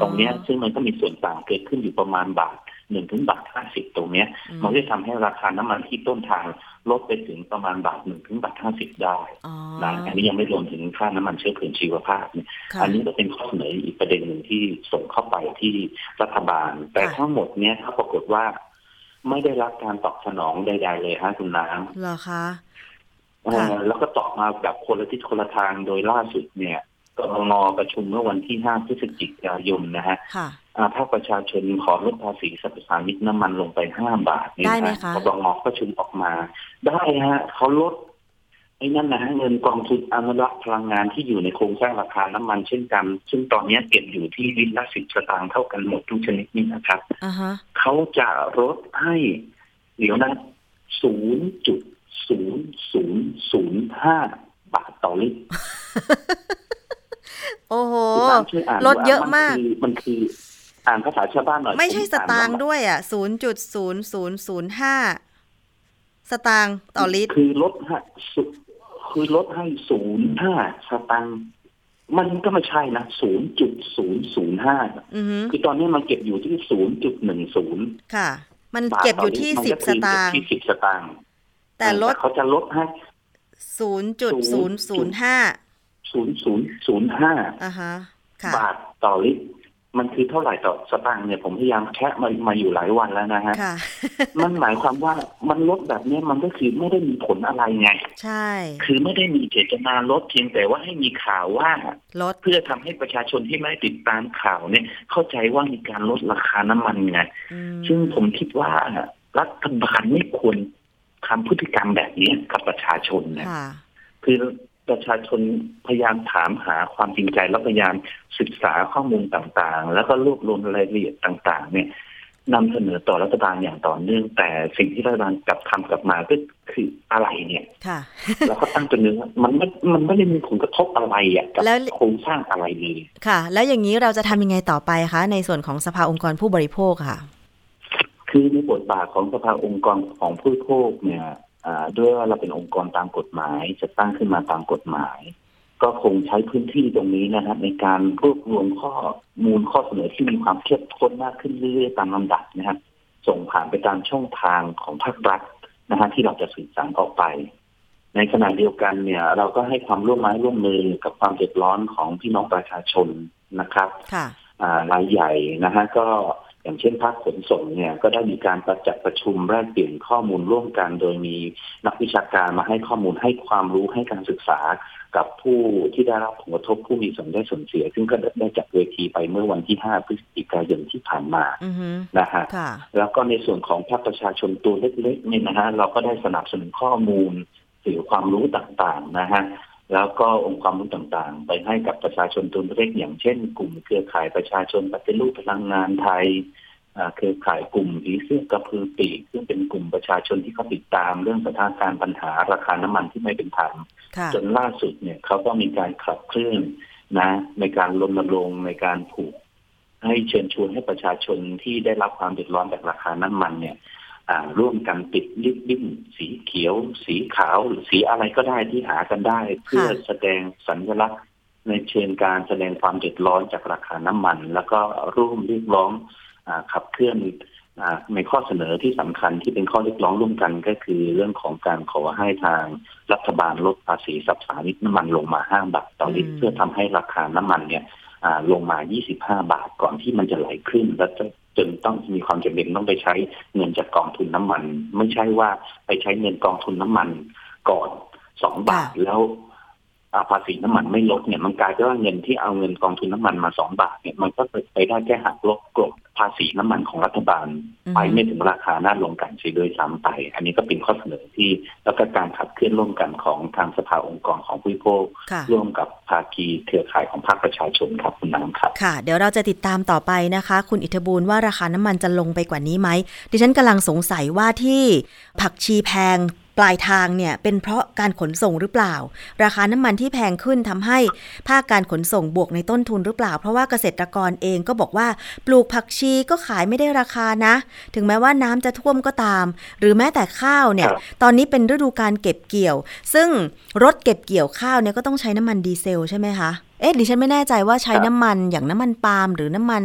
[0.00, 2.56] ตรงเนี้ยซึ่งมันก็มีส่วนต่างเกิดขึ้นอยู่ประมาณบาท
[2.90, 4.28] หนึ่งถึงบาทห้าสิบตรงเนี้ย
[4.62, 6.46] มันจะทำให้ราคาน้ำมันที่ต้นทาง
[6.90, 9.18] ลดไปถึงประมาณบาทหนึ่งถึงบาทห้าสิบได้
[9.82, 12.46] นะอันนี้ยังไม่รวมถึงค่าน้ำมันเชื้อเพลิงชีวภาพเนี่ย
[12.82, 15.74] อันนี้ก็เป็นข้อเสนออีกประเด็นหนึ่งที่ส่งเข้าไปที่
[16.22, 18.44] รัฐบาล แต่ทั้งหมดเนี้ยถ้าปรากฏว่า
[19.28, 22.44] ไม่ได้รับการตอบสนองใดๆเลยฮะคุณน้ำเหรอคะ
[23.86, 26.80] แล้วก็ตอบมาแบบคนละทิศคนละทางโดยล่าสุดเนี่ย
[27.24, 30.18] กรงประชุมเมื่อวันที่ 5 พฤศจิกายนนะฮะ
[30.94, 36.32] ภาคประชาชนขอลดภาษีสรรพสามิตน้ำมันลงไป 5 บาทนี่นะกรงประชุมออกมา
[36.86, 37.94] ได้ฮะเขาลด
[38.78, 47.00] ไอ้นั่นนะฮะเงินกองทุนอนุรักษ์พลังงานที่อยู่ในโครงสร้างราคาน้ำมันเช่นกัน ซึ่งตอนนี้เก็บอยู่ที่ลิตรละสิบสตางค์เท่ากันหมดทุกชนิดนี้นะครับ
[47.78, 48.28] เขาจะ
[48.58, 49.16] ลดให้
[49.98, 50.32] เดี๋ยวนะ
[51.02, 51.80] ศูนย์จุด
[52.28, 54.16] ศูนย์ศูนย์ศูนย์ห้า
[54.74, 55.38] บาทต่อลิตร
[57.70, 57.94] โอ้โห
[58.86, 60.20] ลดเยอะมากมันคือ
[60.86, 64.96] อ่านภาษาชาวบ้านหน่อย ไม่ใช่สตางค์ด้วยอะศูนย์จุดศูนย์ศูนย์ศูนย์ห้า
[66.30, 67.98] สตางค์ต่อลิตร คือลดให้
[69.10, 70.54] คือลดให้ศูนย์ห้า
[70.90, 71.38] สตางค์
[72.18, 74.76] มันก็ไม่ใช่นะศูนย์จุดศูนย์ศูนย์ห้า
[75.50, 78.30] คือตอนนี้มันเก็บอยู่ที่ศูนย์จุดหนึ่งศูนย์ค่ะ
[78.74, 81.10] มันเก็บอยู่ที่สิบสตางค์ที่สิบสตางค์
[81.78, 82.84] แต่ลดเขาจะลดให้
[83.78, 85.36] ศูนย์จุดศูนย์ศูนย์ห้า
[86.12, 87.32] ศูนย์ศูนย์ศูนย์ห้า
[88.56, 89.42] บาทต่อลิตร
[89.98, 93.56] มันคือเท่าไหร่ต่อสตางค์เนี่ยผมพยายามแคะมามาอยู่หลายวันแล้วนะฮะ
[94.42, 95.14] มันหมายความว่า
[95.48, 97.90] มันลดแบบนี้มันก็คือไม่ได้มีผลอะไรไง
[98.22, 98.48] ใช่
[98.84, 101.70] คือไม่ได้มีเจตนาลดเพียงแต่ว่าให้มีข่าวว่า
[102.22, 107.20] ลดเพื่อทำให้ประชาชนที่ไม่ติดตามข่าวเนี่ย เข้าใจว่ามีการลดราคาน้ำมันไง
[107.86, 108.70] ซึ่งผมคิดว่า
[109.38, 110.56] รัฐบาลไม่ควร
[111.26, 113.46] ทำพฤติกรรมแบบนี้กับประชาชนนะ
[114.24, 114.38] คือ
[114.90, 115.40] ประชาชน
[115.86, 117.94] พยายามถามหาความจริงใจแล้วพยายาม
[118.38, 121.88] ศึกษาข้อมูลต่างๆ แล้วก็รวบรวมรายละเอียดต่าง ๆ เนี่ย
[122.54, 124.48] นำเสนอต่อรัฐบาลอย่างต่อเนื่อง แต่
[124.78, 126.34] สิ่งที่รัฐบาลกลับทำกลับมาก็
[126.72, 127.64] คืออะไรเนี่ย
[128.48, 131.62] แล้วก็ตั้งตัวนึงมันไม่มันไม่ได้มีผลกระทบอะไรอะกับ
[131.94, 137.18] โครงสร้างอะไรเลยค่ะ แล้วอย่างนี้เราจะทำยังไงต่อไปคะ ในส่วนของสภาองค์กรผู้บริโภคค่ะ
[138.30, 141.24] คือในบทบาทของสภาองค์กรของผู้โภคเนี่ย
[141.98, 145.20] ด้วยว่าเราเป็นองค์กรตามกฎหมายจะตั้งขึ้นมาตามกฎหมาย
[145.82, 148.92] ก็คงใช้พื้นที่ตรงนี้นะครับ ในการรวบรวมข้อ
[149.44, 152.78] มูลข้อเสนอที่มีความเข้มข้นมากขึ้นเรื่อยๆตามลำดับนะครับ
[153.26, 155.40] ส่งผ่านไปตามช่องทางของภาครัฐ
[155.90, 157.24] นะฮะที่เราจะสื่อสารออกไป
[158.16, 163.08] ในขณะเดียวกันเนี่ย เราก็ให้ความร่วมไม้ร่วมมือกับความเดือดร้อนของพี่น้องประชาชน
[163.60, 164.26] นะครับค่ะ
[164.92, 165.32] รายใหญ่
[165.64, 166.06] นะฮะก็
[166.62, 171.36] อย่างเช่นภาคขนส่งเนี่ยก็ได้มีการประจัดประชุมแลกเปลี่ยนข้อมูลร่วมกัน โดยมี
[171.86, 174.60] นักวิชาการมาให้ข้อมูลให้ความรู้ให้การศึกษา
[175.16, 175.60] กับผู้
[175.94, 181.44] ที่ได้รับผลกระทบผู้มีส่วนได้ส่วนเสีย ซึ่งก็ได้จัดเวทีไปเมื่อวันที่ 5 พฤศจิกายนที่ผ่านมา
[182.18, 182.44] นะฮะ
[182.96, 187.32] แล้วก็ในส่วนของภาคประชาชนตัวเล็กๆเนี่ยนะฮะเราก็ได้สนับสนุนข้อมูล
[187.84, 189.42] สื่อความรู้ต่างๆนะฮะ
[189.92, 196.26] แล้วก็องค์ความรู้ต่างๆ ไปให้กับประชาชนตัวเล็กอย่างเช่น กลุ่มเครือข่ายประชาชนปฏิรูปพลังงานไทย
[197.16, 203.74] เครือข่ายกลุ่มผีเสื้อกระพือปีกซึ่งเป็นกลุ่มประชาชนที่เขาติดตามเรื่องสถานการณ์ปัญหาราคาน้ำมันที่ไม่เป็นธรรม
[204.34, 206.60] จนล่าสุดเนี่ยเขาก็มีการขับเคลื่อน
[207.18, 207.30] นะ
[207.60, 209.34] ในการรณรงค์ในการผูก
[210.06, 213.76] ให้เชิญชวนให้ประชาชนที่ได้รับความเดือดร้อนจากราคาน้ำมันเนี่ย
[214.58, 215.84] ร่วมกันติดลิบบิ้น
[216.16, 216.74] สีเขียว
[217.04, 221.22] สีขาวหรือสีอะไรก็ได้ที่หากันได้ เพื่อแสดงสัญลักษณ์
[221.68, 224.80] ในเชิงการแสดงความเดือดร้อนจากราคาน้ำมัน แล้วก็
[225.16, 225.90] ร่วมเรียกร้อง
[226.72, 227.18] ขับเคลื่อน
[228.14, 232.64] ในข้อเสนอที่สำคัญที่เป็นข้อเรียกร้องร่วมกันก็คือเรื่องของการขอให้ทาง
[233.12, 237.84] รัฐบาลลดภาษีสับสานิน้ำมันลงมาห้าบาทต่อลิตรเพื่อทำให้ราคาน้ำมันเนี่ย
[238.52, 238.78] ลงมา
[239.14, 241.20] 25 บาทก่อนที่มันจะไหลขึ้น แล้วจ
[241.66, 243.14] นต้องมีความจำเป็นต้องไปใช้
[243.54, 244.62] เงินจากกองทุนน้ำมัน
[244.96, 245.48] ไม่ใช่ว่า
[245.86, 247.08] ไปใช้เงินกองทุนน้ำมัน
[247.70, 247.88] ก่อน
[248.42, 249.20] สองบาทแล้ว
[250.30, 254.42] ภาษีน้ำมันไม่ลดเนี่ยมันกลายเป็นว่าเงินที่เอาเงินกองทุนน้ำมันมาสองบาทเนี่ยมันก็
[254.74, 257.46] ไปได้แค่หักลบกลบภาษีน้ำมันของรัฐบาล
[257.94, 261.50] ไปไม่ถึงราคาหน้าลงกันเสียโดยซ้ำไป อันนี้ก็เป็นข้อเสนอที่
[261.84, 265.04] แล้วก็การขับเคลื่อนร่วมกันของทางสภาองค์กรของผู้โภค
[265.50, 272.88] ร่วมกับภาคีเครือข่ายของภาคประชาชนครับคุณน้ำครับค่ะ เดี๋ยวเราจะติดตามต่อไปนะคะ คุณอิทธบูลว่าราคาน้ำมันจะลงไปกว่านี้ไหม
[273.30, 274.82] ดิฉันกำลังสงสัยว่าที่
[275.40, 276.18] ผักชีแพง
[276.60, 278.94] ปลายทางเนี่ยเป็นเพราะการขนส่งหรือเปล่า
[279.42, 280.98] ราคาน้ำมันที่แพงขึ้นทำให้
[281.48, 285.06] ภาคการขนส่งบวกในต้นทุนหรือเปล่า เพราะว่าเกษตรกรเองก็บอกว่า
[285.46, 287.54] ปลูกผักชีก็ขายไม่ได้ราคานะ
[287.94, 289.44] ถึงแม้ว่าน้ำจะท่วมก็ตาม
[289.80, 290.88] หรือแม้แต่ข้าวเนี่ย
[291.22, 292.76] ตอนนี้เป็นฤดูการเก็บเกี่ยว
[293.14, 293.28] ซึ่ง
[293.82, 296.50] รถเก็บเกี่ยวข้าวเนี่ยก็ต้องใช้น้ำมันดีเซลใช่ไหมคะ
[296.80, 299.84] เอ๊ะดิฉันไม่แน่ใจว่าใช้น้ำมันอย่างน้ำมันปาล์มหรือน้ำมัน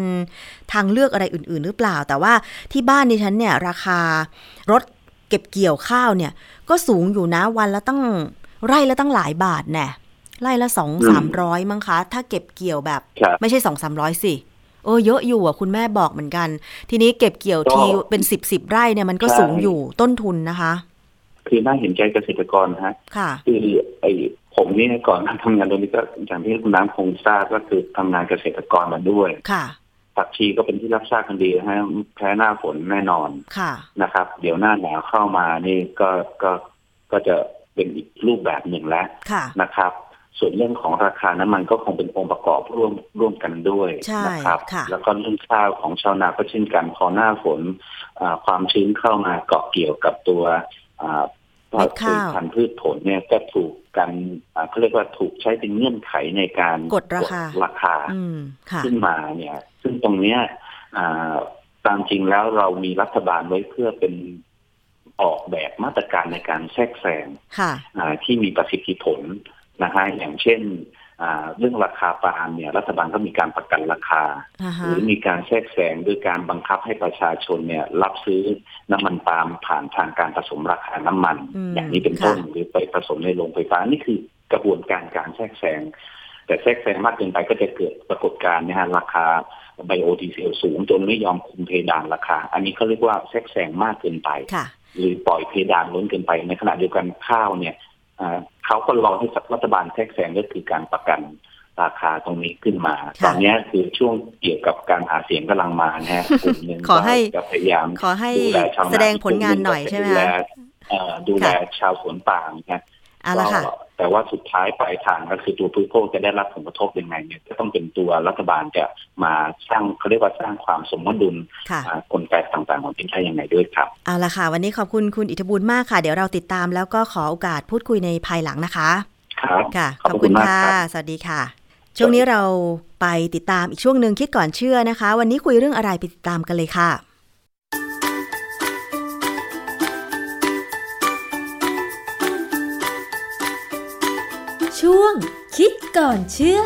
[0.74, 2.34] ทางเลือกอะไรอื่น ๆ หรือเปล่า แต่ว่า
[2.72, 4.00] ที่บ้านดิฉันเนี่ยราคา
[4.72, 4.84] รถ
[5.30, 6.32] เก็บเกี่ยวข้าวเนี่ย
[6.70, 8.02] ก็สูงอยู่นะวันละตั้ง
[8.66, 9.88] ไร่ละตั้งหลายบาทแน่
[10.42, 13.02] ไร่ละสองสามร้อยมั้งคะ ถ้าเก็บเกี่ยวแบบ
[13.42, 14.34] ไม่ใช่สองสามร้อยสิ
[14.86, 16.48] เออเยอะอยู่อะคุณแม่บอกเหมือนกัน
[16.90, 20.74] ทีนี้เก็บเกี่ยวทีเป็นสิบสิบไร่เนี่ยมันก็สูงอยู่ต้นทุนนะคะ
[21.48, 23.64] คือน่าเห็นใจเกษตรกรฮะค่ะคือ
[24.02, 24.12] ไอ้
[24.56, 29.66] ผมนี่ก่อนทำงานตรงนี้ก็อย่างที่คุณน้ำคงทราบก็คือทำงานเกษตรกรมาด้วยค่ะ
[30.16, 31.78] ผักชีก็เป็นที่รับทราบกันดีนะฮะ
[32.16, 36.10] แพ้หน้าฝนแน่นอนค่ะนะครับ เดี๋ยวหน้าหนาวเข้ามานี่ก็
[36.44, 36.52] ก็
[37.12, 37.36] ก็จะ
[37.74, 39.08] เป็นอีกรูปแบบหนึ่งแล้ว
[39.62, 39.92] นะครับ
[40.40, 43.92] ส่วนเรื่องของราคาน้ำมันก็คงเป็นองค์ประกอบร่วมร่วมกันด้วย
[44.28, 44.60] นะครับ
[44.90, 47.62] แล้วก็เรื่องข้าวของชาวนาก็เช่นกันพอหน้าฝน
[48.46, 50.44] ความชื้นเข้ามาเกาะเกี่ยวกับตัว
[51.78, 54.10] พืชพันธุ์พืชผลเนี่ยก็ถูกกัน
[54.70, 57.96] เขาเรียกว่าถูกใช้เป็นเงื่อนไขในการกดราคาราคา
[58.84, 60.40] ขึ้นมาเนี่ย ซึ่งตรงเนี้ย
[61.86, 64.14] ตามจริงแล้วเรามีรัฐบาลไว้เพื่อเป็น
[65.22, 67.28] ออกแบบมาตรการในการแทรกแซง
[68.24, 69.22] ที่มีประสิทธิผล
[69.84, 70.62] นะฮะอย่างเช่น
[71.58, 74.24] เรื่องราคาปาล์มเนี่ยรัฐบาลก็มีการประกันราคา
[74.86, 78.44] หรือมีการแทรกแซงด้วยการบังคับให้ประชาชนเนี่ย รับซื้อ
[78.92, 81.38] น้ำมันปาล์มผ่านทางการผสมราคาน้ำมัน
[81.76, 84.18] อย่างนี้เป็นต้นหรือไปผสมในโรงไฟฟ้านี่คือ
[84.54, 85.82] กระบวนการการแทรกแซง
[86.46, 89.26] แต่แทรกแซงมากเกินไปก็จะเกิดปรากฏการณ์นะฮะราคา
[89.88, 94.30] ไบโอดีเซลสูงจนไม่ยอมคุมเพดานราคา อันนี้เขาเรียกว่าแทรกแซงมากเกินไป
[94.98, 97.76] หรือปล่อยเพดานล้นเกินไปในขณะเดียวกันข้าวเนี่ย
[98.66, 101.20] เขาก็รอให้รัฐบาลแทรกแซงก็คือการประกัน
[101.82, 106.80] ราคาตรงนี้ขึ้นมา ตอนนี้คือช่วงเกี่ยวกับการหาเสียงกำลังมานะฮะกลุ่มหนึ่ง
[107.36, 108.32] จะพยายามขอให้
[108.92, 110.08] แสดงผลงานหน่อยใช่ไหม
[111.28, 111.48] ดูแล
[111.80, 112.40] ชาวสวนป่า
[112.72, 112.82] นะ
[113.98, 118.86] แต่ว่าสุดท้ายปลายทางก็คือตัวผู้โภคจะได้รับผลกระทบยังไงเนี่ยก็ต้องเป็นตัวรัฐบาลจะ
[119.24, 119.34] มา
[119.70, 121.36] สร้างเขาเรียกว่าสร้างความสมดุล
[122.14, 128.90] กลไกต่างๆของประเทศไทยยังไงด้วยครับเอาละค่ะ วันนี้ขอบคุณคุณอิทธิบุญมากค่ะ เดี๋ยวเราติดตามแล้วก็ขอโอกาสพูดคุยในภายหลังนะคะ
[129.42, 130.60] ครับค่ะ ขอบคุณค่ะ
[130.92, 131.42] สวัสดีค่ะ
[131.98, 132.42] ช่วงนี้เรา
[133.02, 133.06] ไป
[133.36, 136.90] ติดตามอีกช่วงหนึ่งคิดก่อนเชื่อนะคะ วันนี้คุยเรื่องอะไรไปติดตามกันเลยค่ะ
[145.98, 146.62] ก่อนเชื่อ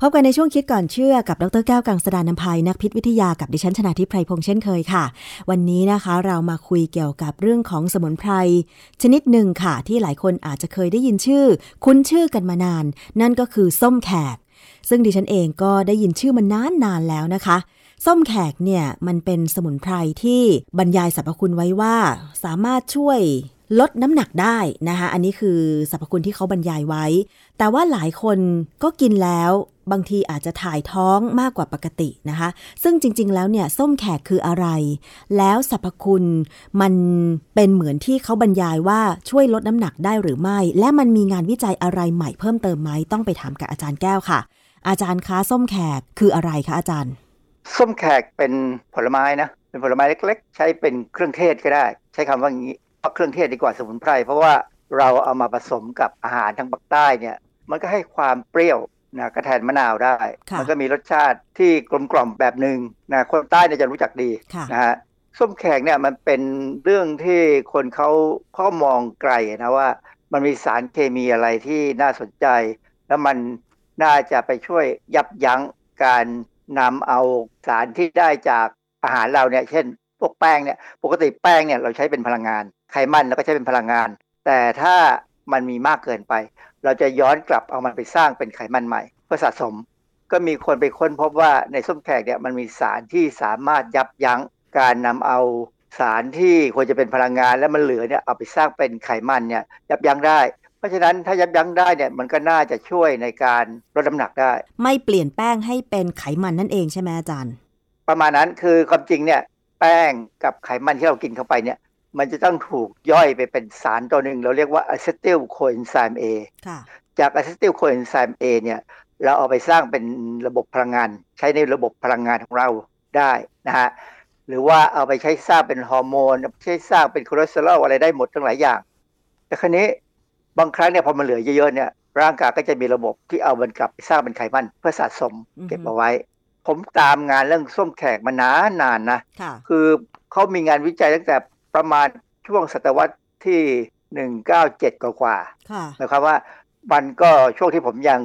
[0.00, 5.04] พบกันในช่วงคิดก่อนเชื่อกับดรแก้วกังสดานนภัยนักพิษวิทยากับดิฉันชนาทิพไพรพงษ์เช่นเคยค่ะ
[5.50, 8.30] วันนี้นะคะเรามาคุยเกี่ยวกับเรื่องของสมุนไพร
[9.02, 11.44] ชนิดหนึ่งค่ะ ที่หลายคนอาจจะเคยได้ยินชื่อ
[11.84, 12.84] คุ้นชื่อกันมานาน
[13.20, 14.36] นั่นก็คือส้มแขก
[14.88, 17.56] ซึ่งดิฉันเองก็ได้ยินชื่อมันนานนานแล้วนะคะ
[18.06, 20.42] ส้มแขกเนี่ยมันเป็นสมุนไพรที่
[20.78, 21.96] บรรยายสรรพคุณไว้ว่า
[22.44, 23.20] สามารถช่วย
[23.80, 25.58] ลดน้ำหนักได้นะคะอันนี้คือ
[25.90, 27.06] สรรพคุณที่เขาบรรยายไว้
[27.58, 28.38] แต่ว่าหลายคน
[28.82, 29.50] ก็กินแล้ว
[29.92, 32.48] บางทีอาจจะถ่ายท้องมากกว่าปกตินะคะ
[32.82, 34.66] ซึ่งจริง ๆ แล้วเนี่ยส้มแขกคืออะไร
[35.36, 36.24] แล้วสรรพคุณ
[36.80, 36.94] มัน
[37.54, 44.40] เป็นเหมือนที่เขาบรรยายว่าช่วยลดน้ำหนักได้หรือไม่ และมันมีงานวิจัยอะไรใหม่เพิ่มเติมไหมต้องไปถามกับอาจารย์แก้วค่ะ
[44.88, 47.14] อาจารย์คะส้มแขกคืออะไรคะอาจารย์
[47.76, 48.52] ส้มแขกเป็น
[48.94, 51.84] ผลไม้นะ เป็นผลไม้เล็ก ๆ ใช้เป็นเครื่องเทศก็ได้
[52.14, 52.74] ใช้คำว่างี้
[53.14, 54.54] เครื่องเทศดีกว่าสมุนไพร เพราะว่า
[54.98, 57.36] เราเอามาผสมกับอาหารทางภาคใต้เนี่ย
[57.70, 58.78] มันก็ให้ความเปรี้ยว
[59.16, 60.16] นะก็แทนมะนาวได้
[60.58, 62.78] มันก็มีรสชาติที่กลมกล่อมแบบหนึ่ง
[63.12, 64.30] นะคนใต้เนี่ยจะรู้จักดี
[64.72, 64.94] นะฮะ
[65.38, 66.42] ส้มแขกเนี่ยมันเป็น
[66.84, 67.42] เรื่องที่
[67.72, 68.10] คนเขา
[68.54, 69.88] เขามองไกลนะว่า
[70.32, 72.46] มันมีสารเคมีอะไรที่น่าสนใจ
[73.08, 73.36] แล้วมัน
[74.02, 74.84] น่าจะไปช่วย
[75.14, 75.60] ยับยั้ง
[76.04, 76.26] การ
[76.78, 77.20] นำเอา
[77.66, 78.66] สารที่ได้จาก
[79.04, 79.86] อาหารเราเนี่ย เช่น
[80.20, 84.08] พวกแป้งเนี่ย ปกติแป้งเนี่ยเราใช้เป็นพลังงาน ไขมันแล้วก็ใช้เป็นพลังงาน
[84.46, 84.96] แต่ถ้า
[85.52, 86.34] มันมีมากเกินไป
[86.84, 89.74] เราจะย้อนกลับเอามันไปสร้างเป็นไขมันใหม่เพื่อสะสม
[90.32, 94.40] ก็มีคนไปค้นพบว่าในส้มแขกเนี่ยมันมีสารที่สามารถยับยั้ง
[94.78, 95.40] การนำเอา
[95.98, 100.40] สารที่ควรจะเป็นพลังงาน แล้วมันเหลือเนี่ยเอาไปสร้างเป็นไขมันเนี่ยยับยั้งได้
[100.80, 103.64] เพราะฉะนั้นถ้ายับยั้งได้เนี่ยมันก็น่าจะช่วยในการ
[103.94, 104.52] ลดน้ำหนักได้
[104.82, 107.54] ไม่เปลี่ยนแป้งให้เป็นไขมันนั่นเองใช่ไหมอาจารย์
[108.08, 109.40] ประมาณนั้นคือความจริงเนี่ย
[109.80, 110.10] แป้ง
[110.44, 111.78] กับไขมันที่เรากินเข้าไปเนี่ย
[112.18, 116.24] มันจะต้องถูกย่อยไปเป็นสารตัวหนึ่ง เราเรียกว่าอะเซติลโคเอนไซม์ A
[117.18, 118.80] จากอะเซติลโคเอนไซม์ A เนี่ย
[119.24, 120.04] เราเอาไปสร้างเป็น
[120.46, 121.08] ระบบพลังงาน
[121.38, 122.68] ใช้ในระบบพลังงานของเรา
[123.16, 123.32] ได้
[123.66, 123.88] นะฮะ
[124.48, 128.80] หรือว่าเอาไปใช้สร้างเป็นฮอร์โมนใช้สร้างเป็นคอเลสเตอรอลอะไรได้หมดทั้งหลายอย่าง
[129.46, 129.86] แต่ครั้นี้
[130.60, 131.88] บางครั้งเนี่ยพอมันเหลือเยอะๆเนี่ย
[132.20, 135.32] ร่างกายก็จะมีระบบที่เอามันกลับไปสร้างเป็นไขมันเพื่อสะสม
[135.68, 136.10] เก็บเอาไว้
[136.66, 139.20] ผมตามงานเรื่องส้มแขกมานานนานนะ
[139.68, 139.86] คือ
[140.32, 141.36] เขามีงานวิจัยตั้งแต่
[141.74, 142.06] ประมาณ
[142.46, 143.60] ช่วงศตวรรษที่
[144.14, 145.36] หนึ่งเก้าเจ็ดกว่า
[145.96, 146.36] หมายความว่า
[146.92, 148.20] มันก็ช่วงที่ผมยัง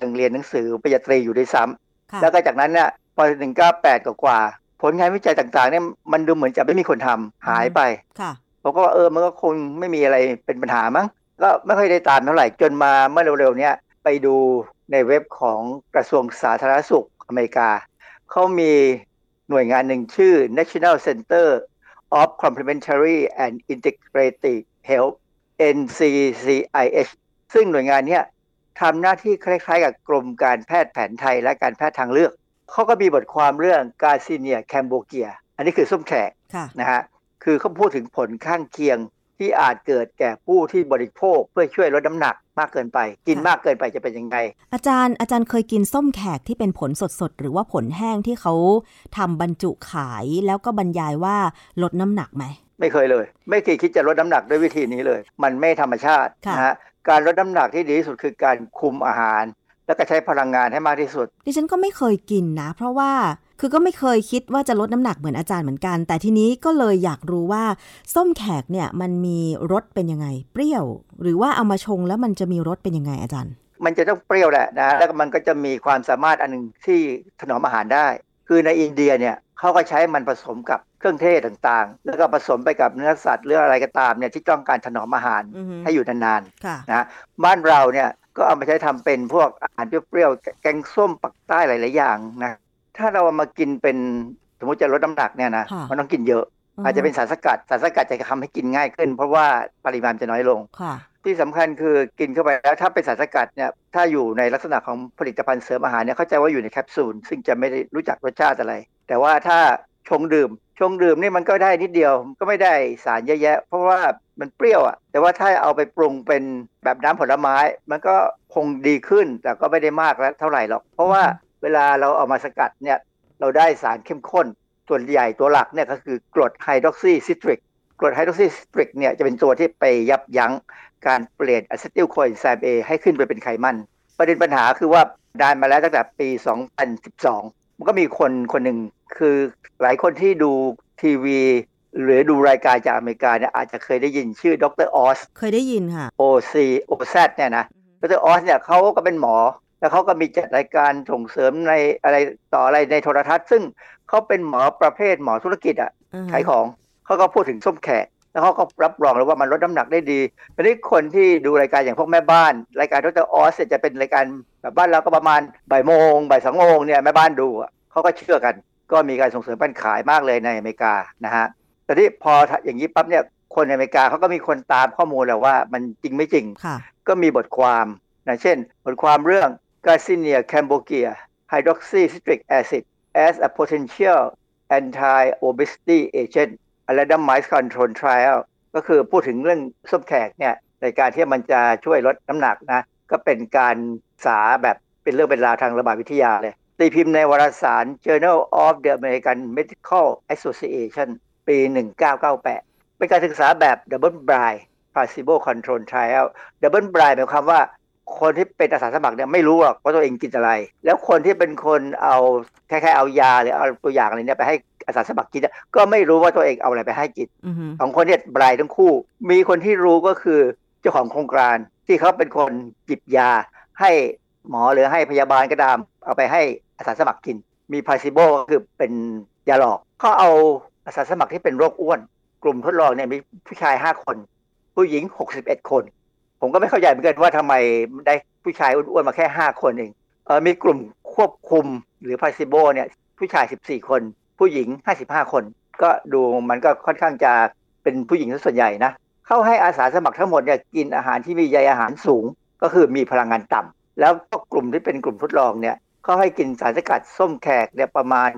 [0.00, 4.38] ยังเรียนหนังสือปริญญาตรีอยู่ด้วยซ้ำแล้วก็จากนั้นเนี่ยพอหนึ่งเก้าแปดกว่า
[4.82, 7.80] ผลงานวิจัยต่างๆเนี่ยมันดูเหมือนจะไม่มีคนทำหายไป
[8.62, 11.06] ผมก็ว่าเออมันก็คงไม่มีอะไรเป็นปัญหามั้ง
[11.42, 13.74] ก็ไม่ค่อยได้ตามเท่าไหร่จนมาเมื่อเร็วๆเนี้ย
[14.04, 14.36] ไปดู
[14.92, 15.60] ในเว็บของ
[15.94, 17.70] กระทรวงสาธารณสุขอเมริกา
[18.30, 18.72] เขามี
[19.50, 21.46] หน่วยงานหนึ่งชื่อ National Center
[22.20, 25.16] of Complementary and Integrative Health
[25.76, 27.12] NCCIH
[27.54, 28.20] ซึ่งหน่วยงานนี้
[28.80, 32.32] ทำหน้าที่คล้ายๆ กับกรมการแพทย์แผนไทยและการแพทย์ทางเลือก
[32.70, 36.30] เขาก็มีบทความเรื่องกาซิเนียแคมโบเกีย อันนี้คือส้มแขก
[36.80, 37.00] นะฮะ
[37.44, 38.98] คือเขาพูดถึงผลข้างเคียง
[39.42, 44.36] ที่อาจเกิดแก่ผู้ที่บริโภคเพื่อช่วยลดน้ำหนักมากเกินไป กินมากเกินไปจะเป็นยังไง
[44.74, 46.90] อาจารย์อาจารย์เคยกินส้มแขกที่เป็นผล
[47.20, 48.54] สดๆ หรือว่าผลแห้งที่เขา
[49.16, 51.36] ทำบรรจุขายแล้วก็บรรยายว่า
[51.82, 52.44] ลดน้ำหนักไหม
[52.80, 56.74] ไม่เคยเลย ไม่เคยคิดจะลดน้ำหนักด้วยวิธีนี้เลย มันไม่ธรรมชาตินะฮะ
[57.08, 59.44] การลดน้ำหนักที่ดีที่สุดคือการคุมอาหาร
[59.86, 63.12] แล้วก็ใช้พลังงานให้มากที่สุด ดิฉันก็ไม่เคยกินนะ เพราะว่า
[63.64, 67.64] คือก็ไม่เคยคิดว่าจะลดน้ำหนักเหมือนอาจารย์เหมือนกัน แต่ทีนี้ก็เลยอยากรู้ว่า
[68.14, 69.38] ส้มแขกเนี่ยมันมี
[69.72, 70.84] รสเป็นยังไง เปรี้ยว
[71.22, 73.52] หรือว่าเอามาชงแล้วมันจะมีรสเป็นยังไงอาจารย์
[73.84, 77.00] มันจะต้องเปรี้ยวแหละนะแล้วมันก็จะมีความสามารถอันนึงที่
[77.40, 78.06] ถนอมอาหารได้
[78.48, 85.42] คือในอินเดียเนี่ยเขาก็ใช้มันผสมกับเครื่องเทศต่างๆ แล้วก็ผสมไปกับเนื้อสัตว์หรืออะไรก็ตามเนี่ยที่ต้องการถนอมอาหาร
[85.84, 87.06] ให้อยู่นานๆนะ
[87.44, 92.52] บ้านเราเนี่ยก็เอามาใช้ทำเป็นพวกอาหารเปรี้ยวๆ แกงส้มปักใต้หลายๆอย่างนะ
[92.98, 93.96] ถ้าเราเอามากินเป็น
[94.58, 96.44] สมมติจะลดน้ำหนักเนี่ยนะมันต้องกินเยอะ
[96.84, 99.46] อาจจะเป็นสารสกัดสารสกัดจะทำให้กินง่ายขึ้น เพราะว่า
[99.86, 100.60] ปริมาณจะน้อยลง
[101.24, 108.74] ที่สำคัญคือกินเข้าไปแล้วถ้าเป็นสารสกัดเนี่ยถ้าอยู่ในลักษณะของผลิตภัณฑ์เสริมอาหารเนี่ยเข้าใจว่าอยู่ในแคปซูลซึ่งจะไม่ได้รู้จักรสชาติอะไร
[109.08, 109.58] แต่ว่าถ้า
[110.08, 112.74] ชงดื่ม ชงดื่มนี่มันก็ได้นิดเดียวก็ไม่ได้
[113.04, 113.98] สารเยอะแยะ เพราะว่า
[114.40, 116.42] มันเปรี้ยวอะแต่ว่าถ้าเอาไปปรุงเป็น
[116.84, 117.56] แบบน้ำผลไม้
[117.90, 118.16] มันก็
[118.54, 121.22] คงดีขึ้นแต่ก็ไม่ได้มากแล้วเท่าไหร่หรอก เพราะว่า
[121.62, 122.98] เวลาเราเอามาสกัดเนี่ย
[123.40, 124.46] เราได้สารเข้มข้น
[124.88, 127.60] ส่วนใหญ่ตัวหลักเนี่ยก็คือกรดไฮดรอกซีซิตริก
[128.00, 130.52] กรดไฮดรอกซีซิตริกเนี่ยจะเป็นตัวที่ไปยับยั้ง
[131.06, 133.76] การเปลี่ยนอะเซติลโคเอนไซม์เอให้ขึ้นไปเป็นไขมัน
[134.18, 135.02] ประเด็นปัญหาคือว่า
[135.40, 136.28] ได้มาแล้วตั้งแต่ปี
[137.04, 138.78] 2012 มันก็มีคนคนหนึ่ง
[139.16, 139.36] คือ
[139.82, 140.52] หลายคนที่ดู
[141.02, 141.40] ทีวี
[142.02, 146.54] หรือดูรายการจากอเมริกาเนี่ยอาจจะเคยได้ยินชื่อดรออส เคยได้ยินค่ะ OC
[146.90, 147.64] OZ เนี่ยนะ
[148.00, 149.36] ดรออสเนี่ยเขาก็เป็นหมอ
[149.82, 151.72] แล้วเขาก็มีจัดรายการส่งเสริมใน
[152.02, 152.16] อะไร
[152.54, 153.62] ต่ออะไรในโทรทัศน์ ซึ่ง
[154.08, 155.90] เขาเป็นหมอประเภทหมอธุรกิจอะ
[156.32, 156.64] ขายของ
[157.06, 160.20] เขาก็พูดถึงส้มแขกแล้วเขาก็รับรองเลยว่ามันลดน้ำหนักได้ดี
[160.54, 164.24] ทีนี้คนที่ดูรายการอย่างพวกแม่บ้าน รายการดรออสจะเป็นรายการ
[164.62, 167.48] แบบบ้านเราก็ประมาณบ่ายโมงบ่ายสองโมงเนี่ยแม่บ้านดู
[167.90, 168.54] เขาก็เชื่อกัน
[168.92, 171.46] ก็มีการส่งเสริมการขายมากเลยในอเมริกานะฮะ
[171.84, 172.32] แต่ที่พอ
[172.64, 173.22] อย่างนี้ปั๊บเนี่ย
[173.54, 176.46] คนในอเมริกาเขาก็มีคนตามข้อมูลแล้วว่ามันจริงไม่จริง
[177.08, 177.86] ก็มีบทความ
[178.28, 179.50] นะเช่น บทความเรื่อง
[179.86, 181.12] Garcinia cambogia
[181.52, 182.84] hydroxy citric acid
[183.26, 184.22] as a potential
[184.78, 186.52] anti-obesity agent
[186.86, 188.38] อะไรดัมไมส์คอนโทรลทริอัล
[188.74, 189.60] ก็คือพูดถึงเรื่อง
[189.90, 192.80] ส้มแขกเนี่ยในการที่มันจะช่วยลดน้ำหนักนะ
[193.10, 193.76] ก็เป็นการ
[194.24, 201.08] สาแบบเป็นเรื่องเป็นราวทางระบาดวิทยาเลยตีพิมพ์ในวารสาร Journal of the American Medical Association
[201.46, 201.56] ปี
[202.26, 204.60] 1998 เป็นการศึกษาแบบ Double Blind
[204.92, 206.26] Placebo Control Trial
[206.62, 207.60] Double Blind หมายความว่า
[208.18, 210.50] คนที่เป็นอาสาสมัครเนี่ยไม่รู้หรอกว่าตัวเองกินอะไร
[210.84, 212.16] แล้วคนที่เป็นคนเอา
[212.68, 215.42] แค่ๆเอายาหรือเอาตัวอย่างอะไรเนี่ยไปให้อาสาสมัครกิน
[215.76, 217.28] ก็ไม่รู้ว่าตัวเองเอาอะไรไปให้กิน
[217.80, 218.92] ของคนเนี่ยบรายทั้งคู่
[219.30, 220.40] มีคนที่รู้ก็คือ
[220.80, 222.52] เจ้าของโครงการที่เขาเป็นคน
[222.88, 223.30] จิบยา
[223.80, 223.90] ให้
[224.48, 226.42] หมอหรือให้พยาบาลก็ตาม เอาไปให้
[226.78, 227.36] อาสาสมัครกิน
[227.72, 228.92] มีพาซิโบก็คือเป็น
[229.48, 230.30] ยาหลอกเขาเอา
[230.86, 232.00] อาสาสมัครที่เป็นโรคอ้วน
[232.42, 234.16] กลุ่มทดลองเนี่ยมีผู้ชายห้าคน
[234.74, 235.82] ผู้หญิงหกสิบเอ็ดคน
[236.42, 237.54] ผมก็ไม่เข้าใจเหมือนกันว่าทำไม
[238.06, 238.14] ได้
[238.44, 239.90] ผู้ชายอ้วนๆมาแค่ห้าคนเอง
[240.26, 240.78] เออมีกลุ่ม
[241.14, 241.66] ควบคุม
[242.02, 242.88] หรือพาซิโบเนี่ย
[243.18, 244.02] ผู้ชายสิบสี่คน
[244.38, 244.68] ผู้หญิง
[245.02, 245.44] 55คน
[245.82, 246.20] ก็ดู
[246.50, 247.32] มันก็ค่อนข้างจะ
[247.82, 248.92] เป็นผู้หญิงส่วนใหญ่นะ
[249.26, 252.24] เข้าให้อาสาสมัครทั้งหมดเนี่ยกินอาหารที่มีใยอาหารสูง
[252.62, 258.30] ก็คือมีพลังงานต่ำแล้วก็กลุ่มที่เป็นกลุ่มทดลองเนี่ยเขาให้กินสารสกัดส้มแขกเนี่ยประมาณ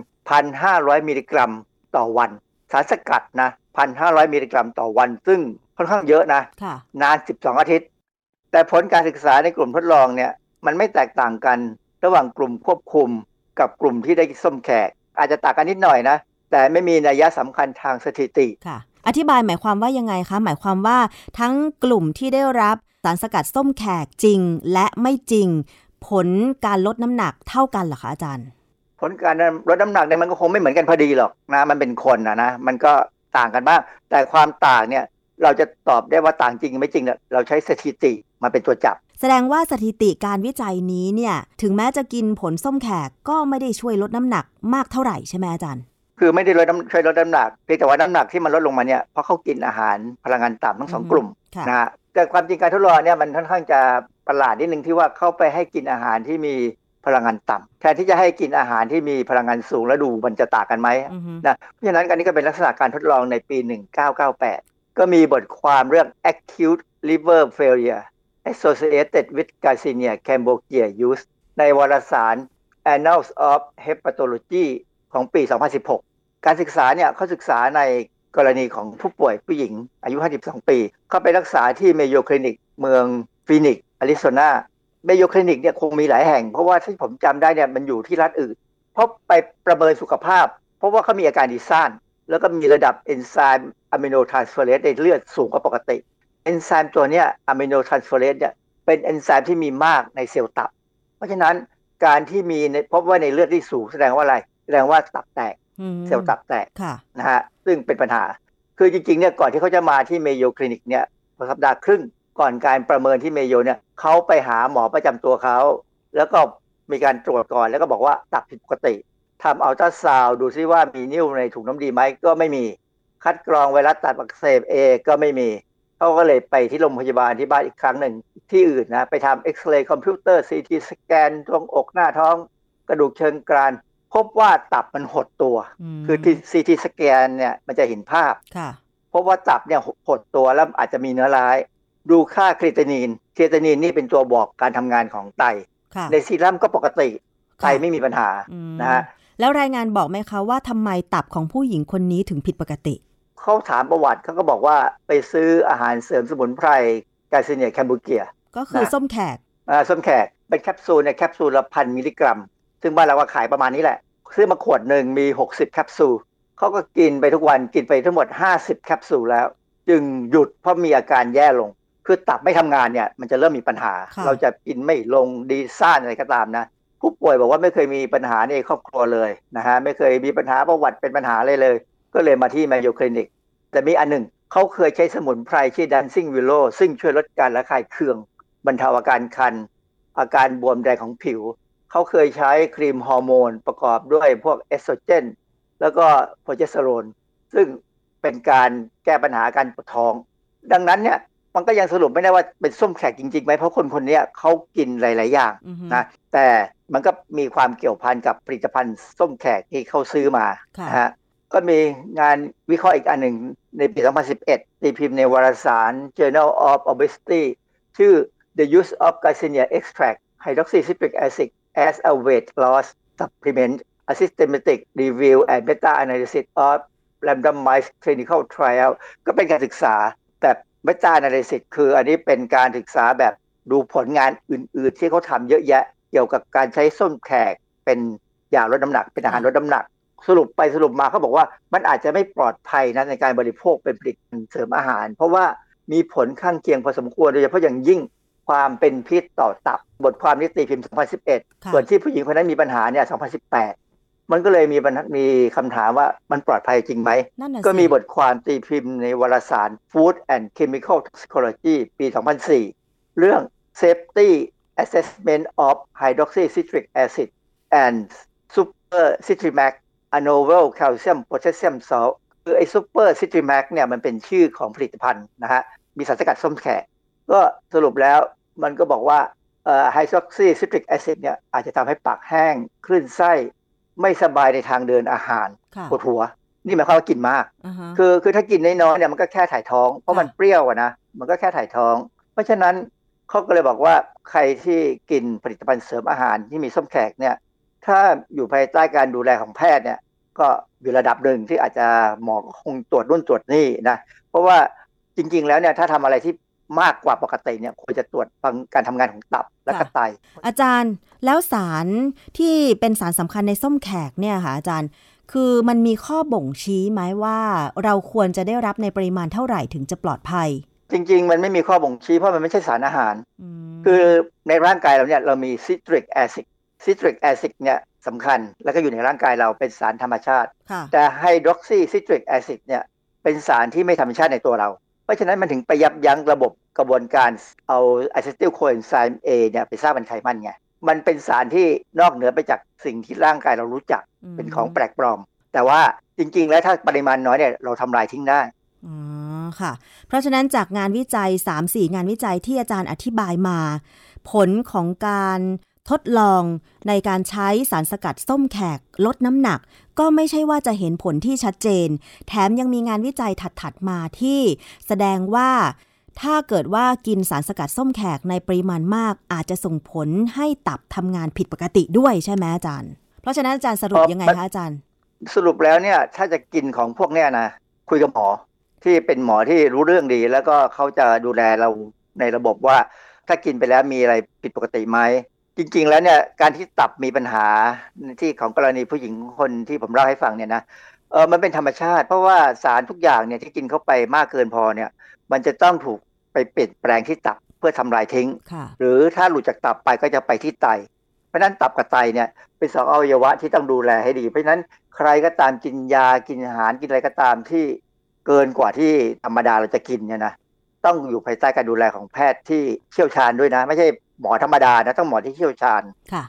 [0.50, 1.52] 1,500 มิลลิกรัม
[1.96, 2.30] ต่อวัน
[2.72, 3.50] สารสกัดนะ
[3.90, 5.40] 1,500 มิลลิกรัมต่อวัน ซึ่ง
[5.76, 6.42] ค่อนข้างเยอะนะ
[7.02, 7.88] นาน 12 อาทิตย์
[8.55, 10.32] แต่ผลการศึกษาในกลุ่มทดลองเนี่ย
[10.66, 11.59] มันไม่แตกต่างกัน
[12.05, 13.11] ระหว่างกลุ่มควบคุม
[13.61, 14.88] กับกลุ่มที่ได้ส้มแขก
[15.18, 16.16] อาจจะต่างกันนิดหน่อยนะ
[16.50, 20.98] แต่ไม่มีนัยสำคัญทางสถิติค่ะ อธิบายหมายความว่ายังไงคะ หมายความว่า
[21.38, 24.40] ทั้งกลุ่มที่ได้รับสารสกัดส้มแขกจริง
[24.72, 25.48] และไม่จริง
[26.09, 26.28] ผล
[26.66, 28.46] การลดน้ำหนักเท่ากันเหรอคะอาจารย์
[29.00, 29.34] ผลการ
[29.68, 32.92] ลดน้ำหนักเนี่ยมันก็คงไม่เหมือนกันพอดีหรอกนะมันเป็นคนนะนะมันก็
[33.36, 33.80] ต่างกันบ้าง
[34.11, 35.05] แต่ความต่างเนี่ย
[35.43, 38.12] เราจะตอบได้ว่าต่างจริงไม่จริงเนี่ยเราใช้สถิติ
[38.43, 45.85] มาเป็นตัวจับ แสดงว่าสถิติการวิจัยนี้เนี่ยถึงแม้จะกินผลส้มแขกก็ไม่ได้ช่วยลดน้ำหนักมากเท่าไหร่ใช่ไหมอาจารย์
[46.18, 51.26] คือไม่ได้ลดน้ำช่วยลดน้ำหนักเพียงแต่ว่าน้ำหนักที่มันลดลงมาเนี่ยเพราะเขากินอาหารพลังงานต่ำทั้งสองกลุ่ม
[51.68, 53.80] นะฮะแต่ความจริงการทดลองเนี่ยมันค่อนข้างจะ
[54.28, 56.55] ประหลาดนิดนึงที่ว่าเข้าไปให้กินอาหารที่มี
[57.07, 60.89] พลังงานต่ำแทนที่จะให้กินอาหารที่มีพลังงานสูงแล้วดูมันจะต่างกันไหม
[61.47, 63.59] นะเพราะฉะนั้นอันนี้ก็เป็นลักษณะการทดลองในปี
[64.22, 68.05] 1998 ก็มีบทความเรื่อง acute liver failure
[68.53, 71.22] associated with Garcinia cambogia use
[71.59, 72.36] ในวารสาร
[72.95, 74.66] Annals of Hepatology
[75.12, 75.42] ของปี
[75.95, 77.80] 2016 การศึกษาเนี่ยเขาศึกษาใน
[78.36, 79.72] กรณีของผู้ป่วยผู้หญิง
[80.05, 80.78] อายุ 52 ปี
[81.09, 83.05] เขาไปรักษาที่ Mayo Clinic เมือง
[83.47, 84.51] ฟีนิกซ์ แอริโซนา
[85.05, 88.57] Mayo Clinic เนี่ยคงมีหลายแห่ง เพราะว่าที่ผมจำได้เนี่ยมันอยู่ที่รัฐอื่น
[88.92, 89.32] เพราะไป
[89.66, 90.47] ประเมินสุขภาพ
[90.78, 91.90] เพราะว่าเขามีอาการดีซ่าน
[92.30, 95.96] แล้วก็มีระดับเอนไซม์อะมิโนทรานสเฟอเรสในเลือดสูงกว่าปกติ
[96.44, 98.54] เอนไซม์ตัวนี้อะมิโนทรานสเฟอเรสเนี่ย
[98.86, 100.70] เป็นเอนไซม์ที่มีมากในเซลล์ตับ
[101.16, 101.54] เพราะฉะนั้น
[102.06, 102.60] การที่มี
[102.92, 105.54] พบว่าในเลือดที่สูงแสดงว่าอะไร แสดงว่าตับแตก
[106.06, 106.66] เซลล์ตับแตก
[107.18, 108.24] นะฮะซึ่งเป็นปัญหา
[108.78, 111.04] คือจริงๆเนี่ยก่อนที่เขาจะมาที่ Mayo Clinic เนี่ย
[111.50, 112.02] สัปดาห์ครึ่ง
[112.40, 115.58] ก่อนการประเมินที่ Mayo เนี่ยเขาไปหาหมอประจำตัวเขา
[116.16, 116.38] แล้วก็
[116.90, 118.94] มีการตรวจก่อนแล้วก็บอกว่าตับผิดปกติ
[119.43, 122.64] ทำอัลตราซาวด์ดูซิว่ามีนิ่วในถุงน้ำดีไหมก็ไม่มี
[123.24, 124.74] คัดกรองไวรัสตับอักเสบเอ
[125.07, 125.49] ก็ไม่มี
[125.99, 128.14] เขาก็เลยไปที่โรงพยาบาลที่บ้านอีกครั้งหนึ่ง
[128.51, 132.37] ที่อื่นนะไปทำเอ็กซเรย์คอมพิวเตอร์ซีทีสแกนตรงอกหน้าท้อง
[132.89, 133.72] กระดูกเชิงกราน
[134.14, 135.57] พบว่าตับมันหดตัว
[136.07, 138.32] คือที่ซีทีสแกนเนี่ยมันจะเห็นภาพ
[139.12, 141.57] พบว่าตับเนี่ยหดตัวแล้วอาจจะมีเนื้อร้าย
[142.11, 145.45] ดูค่าครีเอตินินครีเอตินินนี่เป็นตัวบอกการทำงานของไต
[146.11, 147.09] ในซีรัมก็ปกติ
[147.62, 148.28] ไตไม่มีปัญหา
[148.80, 149.03] นะฮะ
[149.41, 152.95] แล้วรายงานบอกไหมคะว่าทำไมตับของผู้หญิงคนนี้ถึงผิดปกติ
[153.41, 154.76] เขาถามประวัติเขาก็บอกว่า
[155.07, 156.68] ไปซื้ออาหารเสริมสมุนไพร
[157.32, 158.24] Garcinia cambogia
[158.57, 159.37] ก็คือส้มแขก
[159.70, 162.39] อ่าส้มแขกเป็นแคปซูลเนี่ยแคปซูลละพันมิลลิกรัม
[162.82, 163.99] ซึ่งบ้านเราก็ขายประมาณนี้แหละ
[164.35, 166.14] ซื้อมาขวดหนึ่งมี 60 แคปซูล
[166.59, 168.26] เขาก็กินไปทุกวันกินไปทั้งหมด
[168.57, 169.47] 50 แคปซูลแล้ว
[169.89, 171.70] จึงหยุดเพราะมีอาการแย่ลง
[172.07, 173.95] คือตับไม่ทำงานเนี่ยมันจะเริ่มมีปัญหา
[174.26, 176.64] เราจะกินไม่ลงดีซ่านอะไรก็ตามนะ
[177.07, 181.76] ผู้ป่วยบอกว่าไม่เคยมีปัญหาในครอบครัวเลยนะฮะไม่เคยมีปัญหาประวัติเป็นปัญหาเลยเลย
[182.14, 183.28] ก็เลยมาที่ Mayo Clinic
[183.70, 188.16] แต่มีอันหนึ่งเขาเคยใช้สมุนไพรชื่อ Dancing Willow ซึ่งช่วยลดการระคายเคือง
[188.66, 189.55] บรรเทาอาการคัน
[190.18, 191.40] อาการบวมแดงของผิว
[191.90, 195.24] เขาเคยใช้ครีมฮอร์โมนประกอบด้วยพวกเอสโตรเจน
[195.80, 196.07] แล้วก็
[196.42, 197.05] โปรเจสเตอโรน
[197.55, 197.66] ซึ่ง
[198.22, 198.70] เป็นการ
[199.05, 200.14] แก้ปัญหาการปวดท้อง
[200.72, 201.18] ดังนั้นเนี่ย
[201.55, 205.52] มันก็ยังสรุปไม่ได้ว่าเป็นส้มแขกจริงๆไหมเพราะคนคนนี้เขากินหลาย ๆ อย่าง
[205.94, 206.46] นะแต่
[206.92, 210.46] มันก็มีความเกี่ยวพันกับผลิตภัณฑ์ส้มแขกที่เขาซื้อมา
[210.98, 211.11] ฮะ
[211.52, 211.78] ก็มี
[212.20, 212.36] งาน
[212.70, 213.36] วิเคราะห์อีกอันหนึ่ง
[213.78, 214.00] ในปี
[214.40, 217.42] 2011 ตีพิมพ์ในวารสาร Journal of Obesity
[217.98, 218.14] ชื่อ
[218.59, 221.48] The Use of Garcinia Extract Hydroxycitric Acid
[221.86, 222.86] as a Weight Loss
[223.18, 223.76] Supplement
[224.12, 226.76] a Systematic Review and Meta-Analysis of
[227.26, 228.90] Randomized Clinical Trial
[229.26, 229.94] ก็เป็นการศึกษา
[230.85, 233.35] แบบ Meta-Analysis คืออันนี้เป็นการศึกษาแบบ
[233.70, 237.55] ดูผลงานอื่น ๆ ที่เขาทำเยอะแยะ เกี่ยวกับการใช้ส้มแขก
[237.85, 237.99] เป็น
[238.55, 239.85] ยาลดน้ำหนัก เป็นอาหารลดน้ำหนัก
[240.28, 245.45] สรุปไปสรุปมาเขาบอกว่ามันอาจจะไม่ปลอดภัยนะในการบริโภคเป็นผลิตภัณฑ์เสริมอาหาร เพราะว่า
[245.93, 248.01] มีผลข้างเคียงพอสมควรโดยเฉพาะอย่างยิ่ง
[248.49, 250.85] ความเป็นพิษต่อตับ บทความนี้ตีพิมพ์
[251.26, 253.05] 2011 ส่วนที่ผู้หญิงคนนั้นมีปัญหาเนี่ย
[253.49, 253.84] 2018
[254.32, 254.78] มันก็เลยมี
[255.16, 257.10] มีคำถามว่ามันปลอดภัยจริงไหม
[257.66, 262.06] ก็มีบทความตีพิมพ์ในวารสาร Food and Chemical Toxicology ปี
[262.62, 263.40] 2004 เรื่อง
[263.80, 264.30] Safety
[264.82, 267.28] Assessment of Hydroxycitric Acid
[267.84, 267.98] and
[268.54, 269.72] Super CitriMax
[270.16, 272.14] a novel calcium potassium salt
[272.44, 275.62] คือไอ้ Super CitriMax เนี่ยมันเป็นชื่อของผลิตภัณฑ์นะฮะ
[275.96, 276.82] มีสารสกัดส้มแขก
[277.30, 277.40] ก็
[277.74, 278.20] สรุปแล้ว
[278.62, 279.20] มันก็บอกว่า
[279.92, 282.54] ไฮดรอกซีซิตริกแอซิดเนี่ยอาจจะทำให้ปากแห้ง
[282.86, 283.32] คลื่นไส้
[284.01, 285.49] ไม่สบายในทางเดินอาหาร
[285.90, 286.20] ปวดหัว
[286.66, 287.45] นี่หมายความว่ากินมาก
[287.99, 291.97] คือคือถ้ากินน้อยๆเนี่ยมันก็แค่ถ่ายท้อง เพราะมันเปรี้ยวอะนะมันก็แค่ถ่ายท้อง
[292.32, 292.74] เพราะฉะนั้น
[293.28, 293.95] เขาก็เลยบอกว่า
[294.30, 294.80] ใครที่
[295.11, 297.34] กินผลิตภัณฑ์เสริมอาหารที่มีส้มแขกเนี่ย
[297.86, 297.99] ถ้า
[298.34, 299.99] อยู่ภายใต้การดูแลของแพทย์เนี่ย
[300.38, 300.47] ก็
[300.82, 301.86] อยู่ระดับหนึ่งที่อาจจะ
[302.22, 303.97] หมอคงตรวจรุ่นตรวจนี่นะ
[304.30, 304.57] เพราะว่า
[305.16, 306.34] จริง ๆ แล้วเนี่ยถ้าทำอะไรที่
[306.80, 310.00] มากกว่าปกติเนี่ยควรจะตรวจฟังการทำงานของตับและก็ไต
[310.46, 310.92] อาจารย์
[311.24, 311.86] แล้วสาร
[312.38, 314.88] ที่เป็นสารสำคัญในส้มแขกเนี่ยค่ะอาจารย์
[315.32, 317.38] คือมันมีข้อบ่งชี้ไหมว่า
[317.84, 320.48] เราควรจะได้รับในปริมาณเท่าไหร่ถึงจะปลอดภัย
[320.92, 323.14] จริง ๆ มันไม่มีข้อบ่งชี้เพราะมันไม่ใช่สารอาหาร
[323.84, 324.02] คือ
[324.48, 326.46] ในร่างกายเราเนี่ยเรามีซิตริกแอซิด
[326.84, 330.48] ซิตริกแอซิดเนี่ยสำคัญ แล้วก็อยู่ในร่างกายเราเป็นสารธรรมชาติ
[330.92, 332.82] แต่ hydroxycitric acid เนี่ย
[333.22, 334.68] เป็นสารที่ไม่ธรรมชาติในตัวเรา
[335.05, 337.30] เพราะฉะนั้นมันถึงไปยับยั้งระบบกระบวนการ
[337.68, 337.78] เอา
[338.14, 340.50] อะเซติลโคเอนไซม์เอเนี่ยไปสร้างเป็นไขมันไง
[340.88, 341.66] มันเป็นสารที่
[342.00, 344.02] นอกเหนือไปจากสิ่งที่ร่างกายเรารู้จัก
[344.36, 345.20] เป็นของแปลกปลอม
[345.52, 345.80] แต่ว่า
[346.18, 348.40] จริง ๆ แล้วถ้าปริมาณน้อยเนี่ยเราทำลายทิ้งได้
[348.86, 348.96] อ๋อ
[349.61, 349.72] ค่ะ
[350.09, 351.30] เพราะฉะนั้นจากงานวิจัย
[351.62, 353.59] 3-4 งานวิจัยที่อาจารย์อธิบายมา
[354.30, 355.40] ผลของการ
[355.91, 356.43] ทดลอง
[356.89, 359.61] ในการใช้สารสกัดส้มแขกลดน้ำหนัก
[359.99, 361.89] ก็ไม่ใช่ว่าจะเห็นผลที่ชัดเจน
[362.28, 364.41] แถมยังมีงานวิจัยถัด ๆ มาที่
[364.87, 365.51] แสดงว่า
[366.20, 372.91] ถ้าเกิดว่ากินสารสกัดส้มแขกในปริมาณมาก อาจจะส่งผลให้ตับทำงานผิดปกติด้วยใช่ไหมอาจารย์
[373.22, 374.78] เพราะฉะนั้นอาจารย์สรุปยังไงคะอาจารย์
[375.35, 377.49] สรุปแล้วเนี่ยถ้าจะกินของพวกเนี้ยนะ
[377.91, 378.28] คุยกับหมอ
[378.85, 381.68] ที่เป็นหมอที่รู้เรื่องดี แล้วก็เขาจะดูแลเรา
[382.20, 382.76] ในระบบว่า
[383.28, 384.99] ถ้ากินไปแล้วมีอะไรผิดปกติไหม
[385.57, 387.46] จริง ๆ แล้วเนี่ยการที่ตับมีปัญหา
[388.20, 390.62] ที่ของกรณีผู้หญิงคนที่ผมเล่าให้ฟังเนี่ยนะ
[391.12, 394.90] เออมันเป็นธรรมชาติ เพราะว่าสารทุกอย่างเนี่ยที่กินเข้าไปมากเกินพอเนี่ย
[395.32, 395.98] มันจะต้องถูก
[396.32, 398.28] ไปเปลี่ยนแปลงที่ตับเพื่อทำลายทิ้ง
[398.78, 400.68] หรือถ้าหลุดจากตับไปก็จะไปที่ไต
[401.28, 402.28] เพราะนั้นตับกับไตเนี่ย
[402.59, 404.61] เป็นสองอวัยวะที่ต้องดูแลให้ดี เพราะฉะนั้น
[404.96, 407.64] ใครก็ตามกินยากินอาหารกินอะไรก็ตามที่
[408.26, 408.92] เกินกว่าที่
[409.24, 410.32] ธรรมดาเราจะกินเนี่ยนะ
[410.87, 412.62] ต้องอยู่ภายใต้การดูแลของแพทย์ที่
[412.93, 413.87] เชี่ยวชาญด้วยนะ ไม่ใช่
[414.20, 415.82] หมอธรรมดานะต้องหมอที่เชี่ยวชาญ
[416.12, 416.24] ค่ะ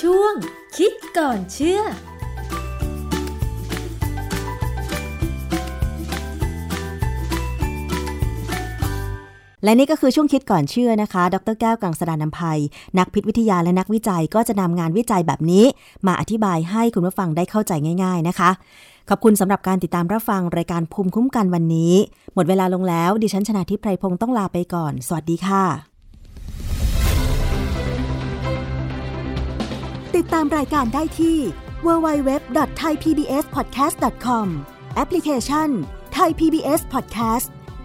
[0.00, 0.34] ช่วง
[0.76, 1.80] คิดก่อนเชื่อ
[9.64, 12.60] และนี่ก็คือช่วงคิดก่อนเชื่อนะคะ ดรแก้วกังสดานนภัย
[12.98, 15.64] นักพิษวิทยาและนักวิจัยก็จะนำงานวิจัยแบบนี้
[16.06, 18.50] มาอธิบายให้คุณผู้ฟังได้เข้าใจง่าย ๆนะคะ
[19.08, 21.94] ขอบคุณสำหรับการติดตามรับฟังรายการภูมิคุ้มกันวันนี้
[22.34, 25.64] หมดเวลาลงแล้ว ดิฉันชนะทิพไพรพงศ์ต้องลาไปก่อน สวัสดีค่ะ
[30.16, 31.38] ติดตามรายการได้ที่
[31.86, 34.46] www.thaipbspodcast.com
[34.94, 35.68] แอปพลิเคชัน
[36.16, 37.48] Thai PBS Podcast